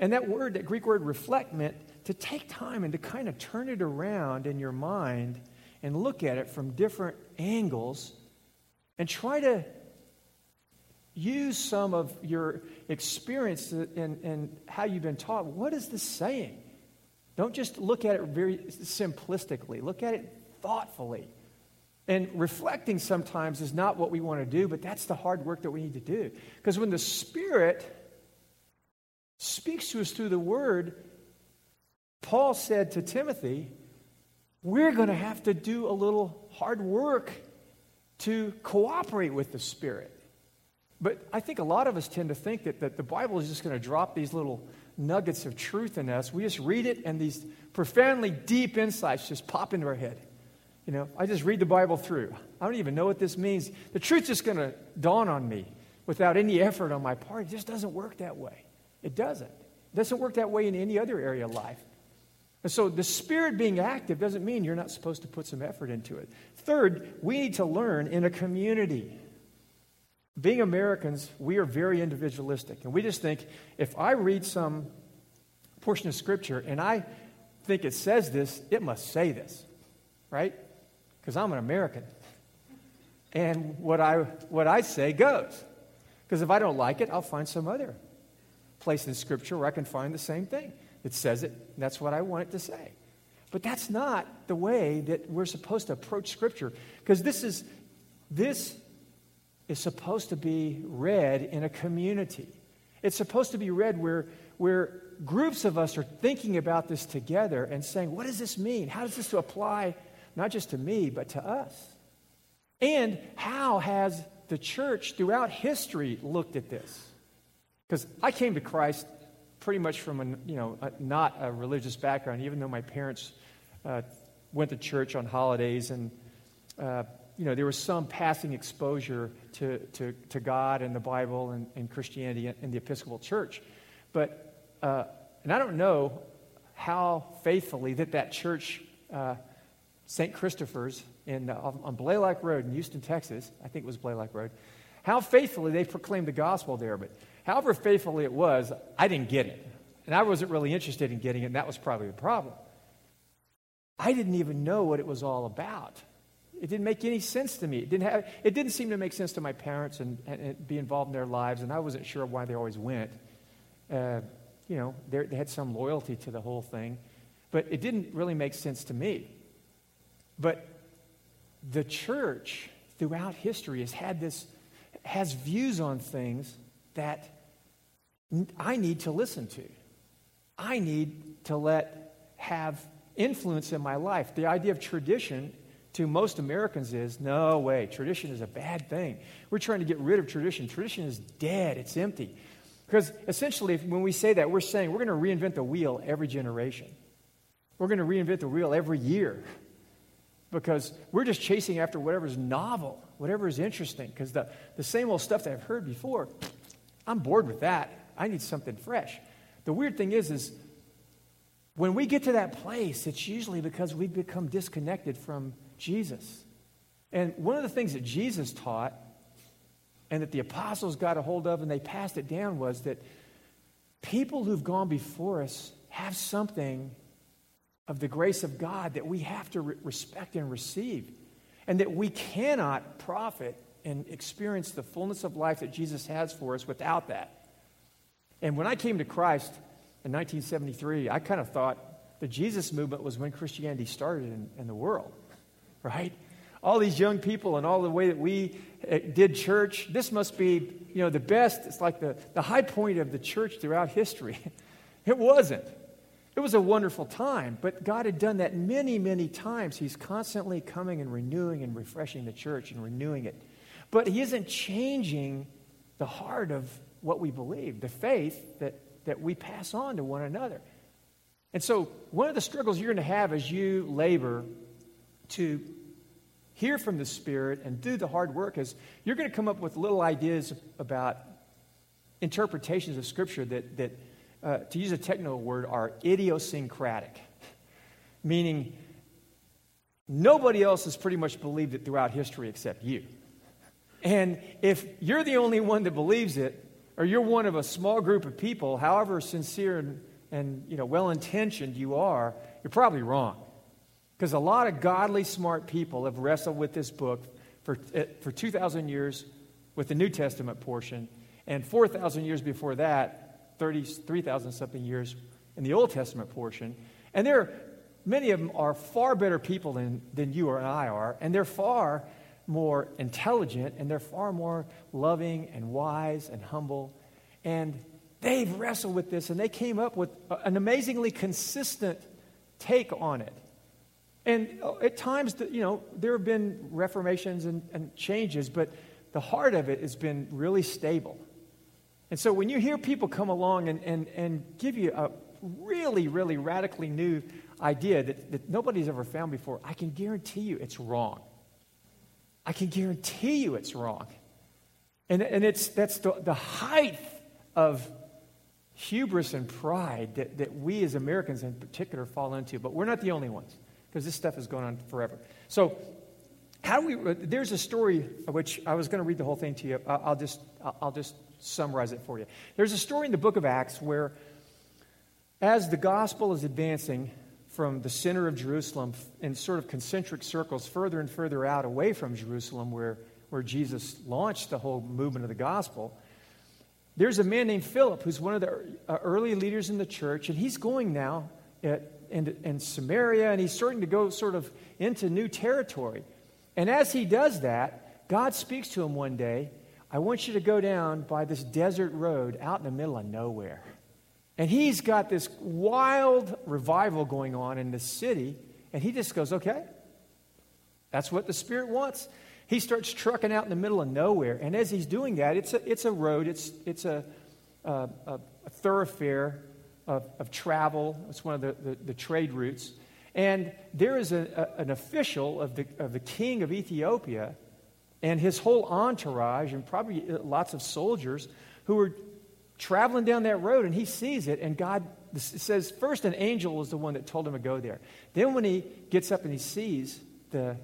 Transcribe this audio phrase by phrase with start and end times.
[0.00, 3.38] And that word, that Greek word reflect, meant to take time and to kind of
[3.38, 5.40] turn it around in your mind
[5.82, 8.12] and look at it from different angles
[8.98, 9.64] and try to
[11.14, 15.44] use some of your experience and, how you've been taught.
[15.44, 16.62] What is this saying?
[17.36, 21.28] Don't just look at it very simplistically, look at it thoughtfully.
[22.08, 25.62] And reflecting sometimes is not what we want to do, but that's the hard work
[25.62, 26.30] that we need to do.
[26.56, 27.84] Because when the Spirit
[29.38, 30.94] speaks to us through the Word,
[32.20, 33.68] Paul said to Timothy,
[34.62, 37.32] we're going to have to do a little hard work
[38.18, 40.10] to cooperate with the Spirit.
[41.00, 43.48] But I think a lot of us tend to think that, that the Bible is
[43.48, 46.32] just going to drop these little nuggets of truth in us.
[46.32, 50.18] We just read it, and these profoundly deep insights just pop into our head.
[50.86, 52.34] You know, I just read the Bible through.
[52.60, 53.70] I don't even know what this means.
[53.92, 55.66] The truth's just going to dawn on me
[56.06, 57.46] without any effort on my part.
[57.46, 58.64] It just doesn't work that way.
[59.02, 59.46] It doesn't.
[59.46, 61.78] It doesn't work that way in any other area of life.
[62.62, 65.90] And so the Spirit being active doesn't mean you're not supposed to put some effort
[65.90, 66.28] into it.
[66.58, 69.18] Third, we need to learn in a community.
[70.40, 72.84] Being Americans, we are very individualistic.
[72.84, 74.86] And we just think if I read some
[75.82, 77.04] portion of Scripture and I
[77.64, 79.64] think it says this, it must say this,
[80.30, 80.54] right?
[81.20, 82.04] Because I'm an American.
[83.34, 84.18] And what I,
[84.48, 85.64] what I say goes.
[86.24, 87.94] Because if I don't like it, I'll find some other
[88.80, 90.72] place in Scripture where I can find the same thing.
[91.04, 92.92] It says it, that's what I want it to say.
[93.50, 96.72] But that's not the way that we're supposed to approach Scripture.
[97.00, 97.64] Because this is,
[98.30, 98.74] this
[99.68, 102.48] is supposed to be read in a community.
[103.02, 104.26] It's supposed to be read where,
[104.58, 108.88] where groups of us are thinking about this together and saying, what does this mean?
[108.88, 109.96] How does this apply
[110.36, 111.94] not just to me, but to us?
[112.80, 117.08] And how has the church throughout history looked at this?
[117.88, 119.06] Because I came to Christ
[119.60, 123.32] pretty much from a, you know, a, not a religious background, even though my parents
[123.84, 124.02] uh,
[124.52, 126.10] went to church on holidays and
[126.78, 127.04] uh,
[127.38, 131.66] you know, there was some passing exposure to, to, to God and the Bible and,
[131.76, 133.62] and Christianity and the Episcopal Church.
[134.12, 135.04] But, uh,
[135.42, 136.22] and I don't know
[136.74, 139.36] how faithfully that that church, uh,
[140.06, 140.34] St.
[140.34, 144.50] Christopher's in, uh, on Blalock Road in Houston, Texas, I think it was Blalock Road,
[145.02, 146.96] how faithfully they proclaimed the gospel there.
[146.96, 147.10] But
[147.44, 149.66] however faithfully it was, I didn't get it.
[150.06, 152.54] And I wasn't really interested in getting it, and that was probably the problem.
[153.98, 156.02] I didn't even know what it was all about.
[156.62, 157.78] It didn't make any sense to me.
[157.78, 160.68] It didn't, have, it didn't seem to make sense to my parents and, and, and
[160.68, 163.10] be involved in their lives, and I wasn't sure why they always went.
[163.92, 164.20] Uh,
[164.68, 166.98] you know, they had some loyalty to the whole thing,
[167.50, 169.28] but it didn't really make sense to me.
[170.38, 170.64] But
[171.68, 174.46] the church throughout history has had this,
[175.04, 176.56] has views on things
[176.94, 177.28] that
[178.56, 179.64] I need to listen to.
[180.56, 182.80] I need to let have
[183.16, 184.36] influence in my life.
[184.36, 185.52] The idea of tradition
[185.94, 189.18] to most Americans is no way, tradition is a bad thing.
[189.50, 190.68] We're trying to get rid of tradition.
[190.68, 192.36] Tradition is dead, it's empty.
[192.86, 195.14] Because essentially, when we say that, we're saying we're going to
[195.46, 196.88] reinvent the wheel every generation.
[197.78, 199.44] We're going to reinvent the wheel every year.
[200.50, 204.08] Because we're just chasing after whatever's novel, whatever is interesting.
[204.08, 206.28] Because the, the same old stuff that I've heard before,
[207.06, 208.10] I'm bored with that.
[208.16, 209.18] I need something fresh.
[209.64, 210.52] The weird thing is, is
[211.76, 216.44] when we get to that place, it's usually because we've become disconnected from Jesus.
[217.10, 218.94] And one of the things that Jesus taught
[220.10, 223.02] and that the apostles got a hold of and they passed it down was that
[224.00, 226.92] people who've gone before us have something
[227.88, 231.10] of the grace of God that we have to re- respect and receive.
[231.66, 236.54] And that we cannot profit and experience the fullness of life that Jesus has for
[236.54, 237.48] us without that.
[238.40, 239.52] And when I came to Christ
[240.04, 241.78] in 1973, I kind of thought
[242.20, 245.12] the Jesus movement was when Christianity started in, in the world
[245.82, 246.12] right?
[246.62, 250.38] All these young people and all the way that we eh, did church, this must
[250.38, 251.66] be, you know, the best.
[251.66, 254.38] It's like the, the high point of the church throughout history.
[255.04, 255.64] It wasn't.
[256.36, 259.76] It was a wonderful time, but God had done that many, many times.
[259.76, 263.34] He's constantly coming and renewing and refreshing the church and renewing it.
[263.90, 265.46] But He isn't changing
[265.98, 270.22] the heart of what we believe, the faith that, that we pass on to one
[270.22, 270.60] another.
[271.52, 274.44] And so, one of the struggles you're going to have as you labor
[275.30, 275.60] to
[276.54, 279.60] hear from the Spirit and do the hard work is you're going to come up
[279.60, 281.18] with little ideas about
[282.20, 283.98] interpretations of Scripture that, that
[284.42, 287.20] uh, to use a technical word, are idiosyncratic,
[288.24, 288.76] meaning
[290.08, 293.04] nobody else has pretty much believed it throughout history except you.
[294.02, 298.00] And if you're the only one that believes it, or you're one of a small
[298.00, 303.02] group of people, however sincere and, and you know, well intentioned you are, you're probably
[303.02, 303.41] wrong.
[304.22, 307.26] Because a lot of godly, smart people have wrestled with this book
[307.64, 309.24] for, eh, for 2,000 years
[309.74, 311.08] with the New Testament portion,
[311.48, 315.16] and 4,000 years before that, 33,000 something years
[315.56, 316.76] in the Old Testament portion.
[317.12, 317.52] And there,
[318.06, 321.44] many of them are far better people than, than you or I are, and they're
[321.44, 322.04] far
[322.46, 326.96] more intelligent, and they're far more loving and wise and humble.
[327.42, 327.76] And
[328.20, 330.10] they've wrestled with this, and they came up with
[330.44, 331.98] an amazingly consistent
[332.60, 333.32] take on it.
[334.24, 338.72] And uh, at times, you know, there have been reformations and, and changes, but
[339.12, 341.18] the heart of it has been really stable.
[342.10, 346.08] And so when you hear people come along and, and, and give you a really,
[346.08, 347.22] really radically new
[347.60, 351.20] idea that, that nobody's ever found before, I can guarantee you it's wrong.
[352.44, 354.06] I can guarantee you it's wrong.
[355.08, 356.98] And, and it's, that's the, the height
[357.56, 357.88] of
[358.74, 362.58] hubris and pride that, that we as Americans in particular fall into.
[362.58, 363.56] But we're not the only ones
[363.92, 365.18] because this stuff is going on forever.
[365.48, 365.76] So,
[366.64, 367.14] how do we?
[367.14, 369.80] There's a story which I was going to read the whole thing to you.
[369.86, 370.40] I'll just
[370.80, 372.26] I'll just summarize it for you.
[372.56, 374.12] There's a story in the book of Acts where,
[375.40, 377.10] as the gospel is advancing
[377.50, 381.92] from the center of Jerusalem in sort of concentric circles, further and further out away
[381.92, 382.98] from Jerusalem, where
[383.30, 385.98] where Jesus launched the whole movement of the gospel,
[386.96, 390.28] there's a man named Philip who's one of the uh, early leaders in the church,
[390.28, 391.30] and he's going now
[391.64, 396.04] at, in Samaria, and he's starting to go sort of into new territory.
[396.56, 399.50] And as he does that, God speaks to him one day
[399.92, 403.04] I want you to go down by this desert road out in the middle of
[403.04, 403.62] nowhere.
[404.38, 408.38] And he's got this wild revival going on in the city,
[408.72, 409.62] and he just goes, Okay,
[410.90, 412.08] that's what the Spirit wants.
[412.46, 414.38] He starts trucking out in the middle of nowhere.
[414.40, 417.04] And as he's doing that, it's a, it's a road, it's, it's a,
[417.64, 419.42] a, a thoroughfare
[419.86, 420.98] of, of, travel.
[421.08, 422.72] It's one of the, the, the trade routes.
[423.14, 427.34] And there is a, an official of the, of the king of Ethiopia
[428.02, 431.28] and his whole entourage, and probably uh, lots of soldiers
[431.64, 431.94] who are
[432.58, 436.70] traveling down that road, and he sees it, and God says, first, an angel is
[436.70, 437.80] the one that told him to go there.
[438.14, 440.56] Then, when he gets up and he sees the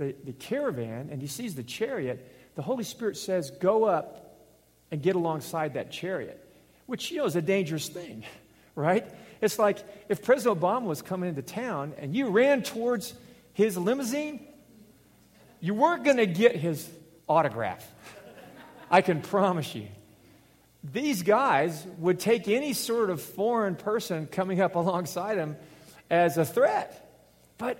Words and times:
the, 0.00 0.14
the 0.24 0.32
caravan 0.32 1.10
and 1.12 1.20
he 1.20 1.28
sees 1.28 1.54
the 1.54 1.62
chariot, 1.62 2.26
the 2.54 2.62
Holy 2.62 2.84
Spirit 2.84 3.18
says, 3.18 3.50
Go 3.50 3.84
up 3.84 4.38
and 4.90 5.00
get 5.00 5.14
alongside 5.14 5.74
that 5.74 5.92
chariot, 5.92 6.42
which, 6.86 7.10
you 7.10 7.18
know, 7.18 7.26
is 7.26 7.36
a 7.36 7.42
dangerous 7.42 7.88
thing, 7.88 8.24
right? 8.74 9.06
It's 9.40 9.58
like 9.58 9.78
if 10.08 10.22
President 10.22 10.60
Obama 10.60 10.82
was 10.84 11.02
coming 11.02 11.28
into 11.28 11.42
town 11.42 11.94
and 11.98 12.14
you 12.14 12.28
ran 12.28 12.62
towards 12.62 13.14
his 13.52 13.76
limousine, 13.76 14.46
you 15.60 15.74
weren't 15.74 16.04
going 16.04 16.18
to 16.18 16.26
get 16.26 16.56
his 16.56 16.88
autograph. 17.28 17.86
I 18.90 19.02
can 19.02 19.20
promise 19.20 19.74
you. 19.74 19.86
These 20.82 21.22
guys 21.22 21.86
would 21.98 22.18
take 22.20 22.48
any 22.48 22.72
sort 22.72 23.10
of 23.10 23.20
foreign 23.20 23.76
person 23.76 24.26
coming 24.26 24.60
up 24.60 24.74
alongside 24.74 25.36
him 25.36 25.56
as 26.10 26.38
a 26.38 26.44
threat. 26.44 26.96
But 27.58 27.78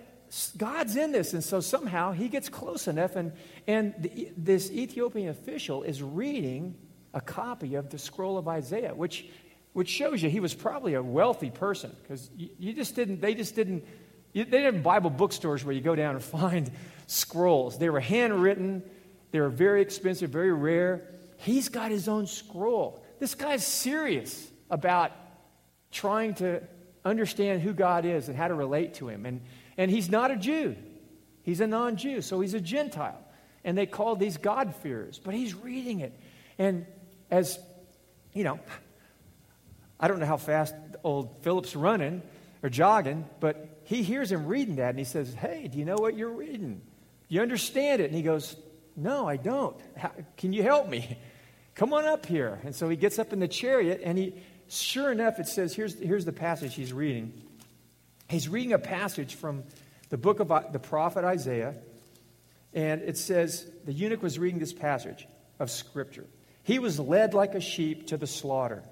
God's 0.57 0.97
in 0.97 1.13
this. 1.13 1.33
And 1.33 1.43
so 1.43 1.61
somehow 1.61 2.13
he 2.13 2.29
gets 2.29 2.49
close 2.49 2.87
enough, 2.87 3.17
and, 3.17 3.33
and 3.67 3.95
the, 3.99 4.31
this 4.37 4.71
Ethiopian 4.71 5.29
official 5.29 5.83
is 5.83 6.03
reading 6.03 6.77
a 7.13 7.21
copy 7.21 7.75
of 7.75 7.91
the 7.91 7.99
scroll 7.99 8.39
of 8.39 8.47
Isaiah, 8.47 8.95
which, 8.95 9.27
which 9.73 9.89
shows 9.89 10.23
you 10.23 10.31
he 10.31 10.41
was 10.41 10.55
probably 10.55 10.95
a 10.95 11.03
wealthy 11.03 11.51
person 11.51 11.95
because 12.03 12.31
you, 12.37 12.49
you, 12.59 12.73
just 12.73 12.95
didn't, 12.95 13.21
they 13.21 13.35
just 13.35 13.55
didn't, 13.55 13.85
you, 14.33 14.45
they 14.45 14.63
didn't 14.63 14.83
Bible 14.83 15.11
bookstores 15.11 15.65
where 15.65 15.75
you 15.75 15.81
go 15.81 15.95
down 15.95 16.15
and 16.17 16.25
find 16.41 16.71
scrolls. 17.07 17.79
They 17.79 17.91
were 17.91 18.01
handwritten, 18.01 18.83
they 19.31 19.41
were 19.41 19.49
very 19.49 19.83
expensive, 19.83 20.31
very 20.31 20.53
rare. 20.53 21.03
He's 21.39 21.69
got 21.69 21.91
his 21.91 22.09
own 22.09 22.27
scroll. 22.27 23.05
This 23.19 23.35
guy's 23.35 23.67
serious 23.67 24.51
about 24.71 25.13
trying 25.91 26.35
to 26.35 26.63
understand 27.05 27.63
who 27.63 27.73
God 27.73 28.05
is 28.05 28.29
and 28.29 28.37
how 28.37 28.49
to 28.49 28.55
relate 28.55 28.95
to 28.95 29.09
him. 29.09 29.27
And, 29.27 29.41
and 29.77 29.91
he's 29.91 30.11
not 30.11 30.31
a 30.31 30.37
Jew, 30.37 30.77
he's 31.43 31.61
a 31.61 31.67
non 31.67 31.97
Jew, 31.97 32.23
so 32.23 32.41
he's 32.41 32.55
a 32.55 32.61
Gentile. 32.61 33.19
And 33.63 33.77
they 33.77 33.85
call 33.85 34.17
these 34.17 34.39
God-fearers, 34.39 35.21
but 35.23 35.35
he's 35.35 35.55
reading 35.55 36.01
it. 36.01 36.19
And 36.59 36.87
as, 37.31 37.59
you 38.33 38.43
know, 38.43 38.59
I 40.01 40.09
don't 40.09 40.19
know 40.19 40.27
how 40.27 40.39
fast 40.39 40.75
old 41.05 41.43
Philip's 41.43 41.77
running 41.77 42.23
or 42.63 42.71
jogging, 42.71 43.27
but 43.39 43.83
he 43.85 44.03
hears 44.03 44.33
him 44.33 44.47
reading 44.47 44.77
that 44.77 44.91
and 44.91 44.99
he 44.99 45.05
says, 45.05 45.33
Hey, 45.35 45.69
do 45.69 45.79
you 45.79 45.85
know 45.85 45.97
what 45.97 46.17
you're 46.17 46.33
reading? 46.33 46.81
Do 47.29 47.35
you 47.35 47.43
understand 47.43 48.01
it? 48.01 48.07
And 48.07 48.15
he 48.15 48.23
goes, 48.23 48.57
No, 48.97 49.29
I 49.29 49.37
don't. 49.37 49.77
How, 49.97 50.11
can 50.37 50.53
you 50.53 50.63
help 50.63 50.89
me? 50.89 51.19
Come 51.75 51.93
on 51.93 52.05
up 52.05 52.27
here. 52.27 52.61
And 52.65 52.75
so 52.75 52.89
he 52.89 52.97
gets 52.97 53.19
up 53.19 53.33
in 53.33 53.39
the 53.39 53.49
chariot 53.49 54.01
and 54.05 54.19
he, 54.19 54.35
sure 54.69 55.13
enough, 55.13 55.39
it 55.39 55.47
says, 55.47 55.75
here's, 55.75 55.99
here's 55.99 56.25
the 56.25 56.33
passage 56.33 56.75
he's 56.75 56.93
reading. 56.93 57.33
He's 58.29 58.49
reading 58.49 58.73
a 58.73 58.79
passage 58.79 59.35
from 59.35 59.65
the 60.09 60.19
book 60.19 60.41
of 60.41 60.53
uh, 60.53 60.63
the 60.73 60.79
prophet 60.79 61.25
Isaiah, 61.25 61.75
and 62.73 63.03
it 63.03 63.17
says 63.17 63.69
the 63.85 63.93
eunuch 63.93 64.23
was 64.23 64.39
reading 64.39 64.61
this 64.61 64.73
passage 64.73 65.27
of 65.59 65.71
Scripture. 65.71 66.27
He 66.63 66.79
was 66.79 67.01
led 67.01 67.35
like 67.35 67.55
a 67.55 67.61
sheep 67.61 68.09
to 68.09 68.17
the 68.17 68.27
slaughter. 68.27 68.83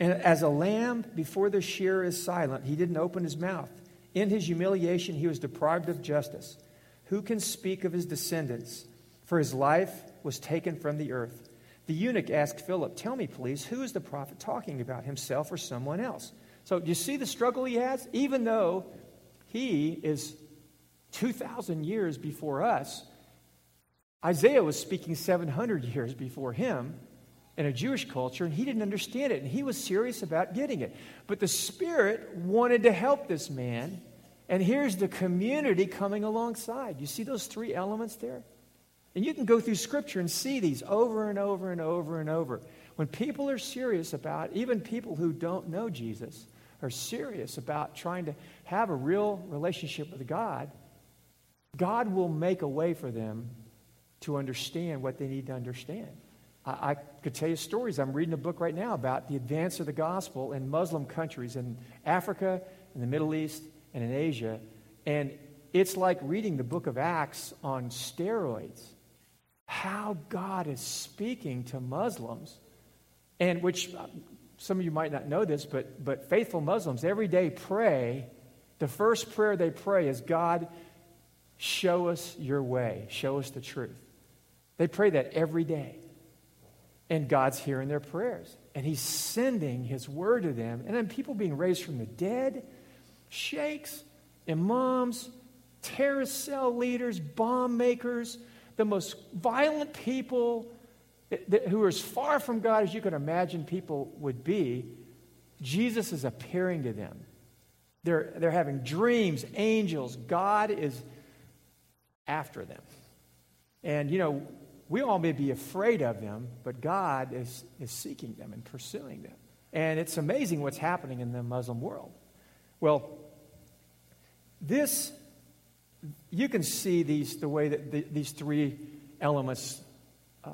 And 0.00 0.14
as 0.14 0.40
a 0.40 0.48
lamb 0.48 1.04
before 1.14 1.50
the 1.50 1.60
shearer 1.60 2.02
is 2.02 2.20
silent, 2.20 2.64
he 2.64 2.74
didn't 2.74 2.96
open 2.96 3.22
his 3.22 3.36
mouth. 3.36 3.70
In 4.14 4.30
his 4.30 4.46
humiliation, 4.46 5.14
he 5.14 5.28
was 5.28 5.38
deprived 5.38 5.90
of 5.90 6.00
justice. 6.00 6.56
Who 7.04 7.20
can 7.20 7.38
speak 7.38 7.84
of 7.84 7.92
his 7.92 8.06
descendants? 8.06 8.86
For 9.26 9.38
his 9.38 9.52
life 9.52 9.92
was 10.22 10.40
taken 10.40 10.76
from 10.76 10.96
the 10.96 11.12
earth. 11.12 11.48
The 11.86 11.94
eunuch 11.94 12.30
asked 12.30 12.66
Philip, 12.66 12.96
Tell 12.96 13.14
me, 13.14 13.26
please, 13.26 13.64
who 13.64 13.82
is 13.82 13.92
the 13.92 14.00
prophet 14.00 14.40
talking 14.40 14.80
about, 14.80 15.04
himself 15.04 15.52
or 15.52 15.58
someone 15.58 16.00
else? 16.00 16.32
So, 16.64 16.80
do 16.80 16.88
you 16.88 16.94
see 16.94 17.16
the 17.16 17.26
struggle 17.26 17.64
he 17.64 17.74
has? 17.74 18.08
Even 18.12 18.44
though 18.44 18.86
he 19.46 19.90
is 20.02 20.34
2,000 21.12 21.84
years 21.84 22.16
before 22.16 22.62
us, 22.62 23.04
Isaiah 24.24 24.62
was 24.62 24.78
speaking 24.78 25.14
700 25.14 25.84
years 25.84 26.14
before 26.14 26.52
him 26.52 26.98
in 27.60 27.66
a 27.66 27.72
Jewish 27.74 28.08
culture, 28.08 28.46
and 28.46 28.54
he 28.54 28.64
didn't 28.64 28.80
understand 28.80 29.34
it, 29.34 29.42
and 29.42 29.50
he 29.50 29.62
was 29.62 29.76
serious 29.76 30.22
about 30.22 30.54
getting 30.54 30.80
it. 30.80 30.96
But 31.26 31.40
the 31.40 31.46
Spirit 31.46 32.34
wanted 32.36 32.84
to 32.84 32.92
help 32.92 33.28
this 33.28 33.50
man, 33.50 34.00
and 34.48 34.62
here's 34.62 34.96
the 34.96 35.08
community 35.08 35.84
coming 35.84 36.24
alongside. 36.24 37.02
You 37.02 37.06
see 37.06 37.22
those 37.22 37.46
three 37.46 37.74
elements 37.74 38.16
there? 38.16 38.42
And 39.14 39.26
you 39.26 39.34
can 39.34 39.44
go 39.44 39.60
through 39.60 39.74
Scripture 39.74 40.20
and 40.20 40.30
see 40.30 40.60
these 40.60 40.82
over 40.88 41.28
and 41.28 41.38
over 41.38 41.70
and 41.70 41.82
over 41.82 42.18
and 42.18 42.30
over. 42.30 42.62
When 42.96 43.08
people 43.08 43.50
are 43.50 43.58
serious 43.58 44.14
about, 44.14 44.54
even 44.54 44.80
people 44.80 45.14
who 45.14 45.30
don't 45.30 45.68
know 45.68 45.90
Jesus, 45.90 46.46
are 46.80 46.88
serious 46.88 47.58
about 47.58 47.94
trying 47.94 48.24
to 48.24 48.34
have 48.64 48.88
a 48.88 48.94
real 48.94 49.36
relationship 49.48 50.10
with 50.10 50.26
God, 50.26 50.70
God 51.76 52.08
will 52.10 52.30
make 52.30 52.62
a 52.62 52.68
way 52.68 52.94
for 52.94 53.10
them 53.10 53.50
to 54.20 54.38
understand 54.38 55.02
what 55.02 55.18
they 55.18 55.26
need 55.26 55.48
to 55.48 55.52
understand. 55.52 56.08
I, 56.64 56.70
I, 56.70 56.94
could 57.22 57.34
tell 57.34 57.48
you 57.48 57.56
stories. 57.56 57.98
I'm 57.98 58.12
reading 58.12 58.34
a 58.34 58.38
book 58.38 58.60
right 58.60 58.74
now 58.74 58.94
about 58.94 59.28
the 59.28 59.36
advance 59.36 59.80
of 59.80 59.86
the 59.86 59.92
gospel 59.92 60.52
in 60.52 60.68
Muslim 60.68 61.06
countries 61.06 61.56
in 61.56 61.76
Africa, 62.04 62.62
in 62.94 63.00
the 63.00 63.06
Middle 63.06 63.34
East, 63.34 63.62
and 63.94 64.02
in 64.02 64.12
Asia. 64.12 64.60
And 65.06 65.32
it's 65.72 65.96
like 65.96 66.18
reading 66.22 66.56
the 66.56 66.64
book 66.64 66.86
of 66.86 66.98
Acts 66.98 67.52
on 67.62 67.90
steroids. 67.90 68.82
How 69.66 70.16
God 70.28 70.66
is 70.66 70.80
speaking 70.80 71.64
to 71.64 71.80
Muslims, 71.80 72.58
and 73.38 73.62
which 73.62 73.94
uh, 73.94 74.06
some 74.58 74.78
of 74.78 74.84
you 74.84 74.90
might 74.90 75.12
not 75.12 75.28
know 75.28 75.44
this, 75.44 75.64
but, 75.64 76.04
but 76.04 76.28
faithful 76.28 76.60
Muslims 76.60 77.04
every 77.04 77.28
day 77.28 77.50
pray. 77.50 78.26
The 78.78 78.88
first 78.88 79.34
prayer 79.34 79.56
they 79.56 79.70
pray 79.70 80.08
is, 80.08 80.20
God, 80.20 80.68
show 81.56 82.08
us 82.08 82.36
your 82.38 82.62
way, 82.62 83.06
show 83.10 83.38
us 83.38 83.50
the 83.50 83.60
truth. 83.60 83.96
They 84.78 84.88
pray 84.88 85.10
that 85.10 85.34
every 85.34 85.64
day. 85.64 85.96
And 87.10 87.28
God's 87.28 87.58
hearing 87.58 87.88
their 87.88 88.00
prayers. 88.00 88.56
And 88.74 88.86
He's 88.86 89.00
sending 89.00 89.84
His 89.84 90.08
word 90.08 90.44
to 90.44 90.52
them. 90.52 90.84
And 90.86 90.96
then 90.96 91.08
people 91.08 91.34
being 91.34 91.56
raised 91.56 91.82
from 91.82 91.98
the 91.98 92.06
dead, 92.06 92.64
sheikhs, 93.28 94.02
imams, 94.48 95.28
terrorist 95.82 96.44
cell 96.44 96.74
leaders, 96.74 97.20
bomb 97.20 97.76
makers, 97.76 98.38
the 98.76 98.84
most 98.84 99.16
violent 99.34 99.92
people 99.92 100.70
who 101.68 101.82
are 101.82 101.88
as 101.88 102.00
far 102.00 102.40
from 102.40 102.60
God 102.60 102.84
as 102.84 102.94
you 102.94 103.00
can 103.00 103.14
imagine 103.14 103.64
people 103.64 104.12
would 104.18 104.42
be, 104.42 104.86
Jesus 105.60 106.12
is 106.12 106.24
appearing 106.24 106.84
to 106.84 106.92
them. 106.92 107.20
They're, 108.02 108.32
they're 108.36 108.50
having 108.50 108.78
dreams, 108.78 109.44
angels. 109.54 110.16
God 110.16 110.70
is 110.70 111.00
after 112.26 112.64
them. 112.64 112.80
And, 113.82 114.10
you 114.10 114.18
know, 114.18 114.46
we 114.90 115.02
all 115.02 115.20
may 115.20 115.30
be 115.30 115.52
afraid 115.52 116.02
of 116.02 116.20
them, 116.20 116.48
but 116.64 116.80
God 116.80 117.32
is, 117.32 117.64
is 117.78 117.92
seeking 117.92 118.34
them 118.34 118.52
and 118.52 118.64
pursuing 118.64 119.22
them. 119.22 119.36
And 119.72 120.00
it's 120.00 120.16
amazing 120.16 120.62
what's 120.62 120.76
happening 120.76 121.20
in 121.20 121.30
the 121.30 121.44
Muslim 121.44 121.80
world. 121.80 122.10
Well, 122.80 123.08
this, 124.60 125.12
you 126.30 126.48
can 126.48 126.64
see 126.64 127.04
these, 127.04 127.36
the 127.36 127.48
way 127.48 127.68
that 127.68 127.92
the, 127.92 128.04
these 128.10 128.32
three 128.32 128.80
elements 129.20 129.80
uh, 130.42 130.50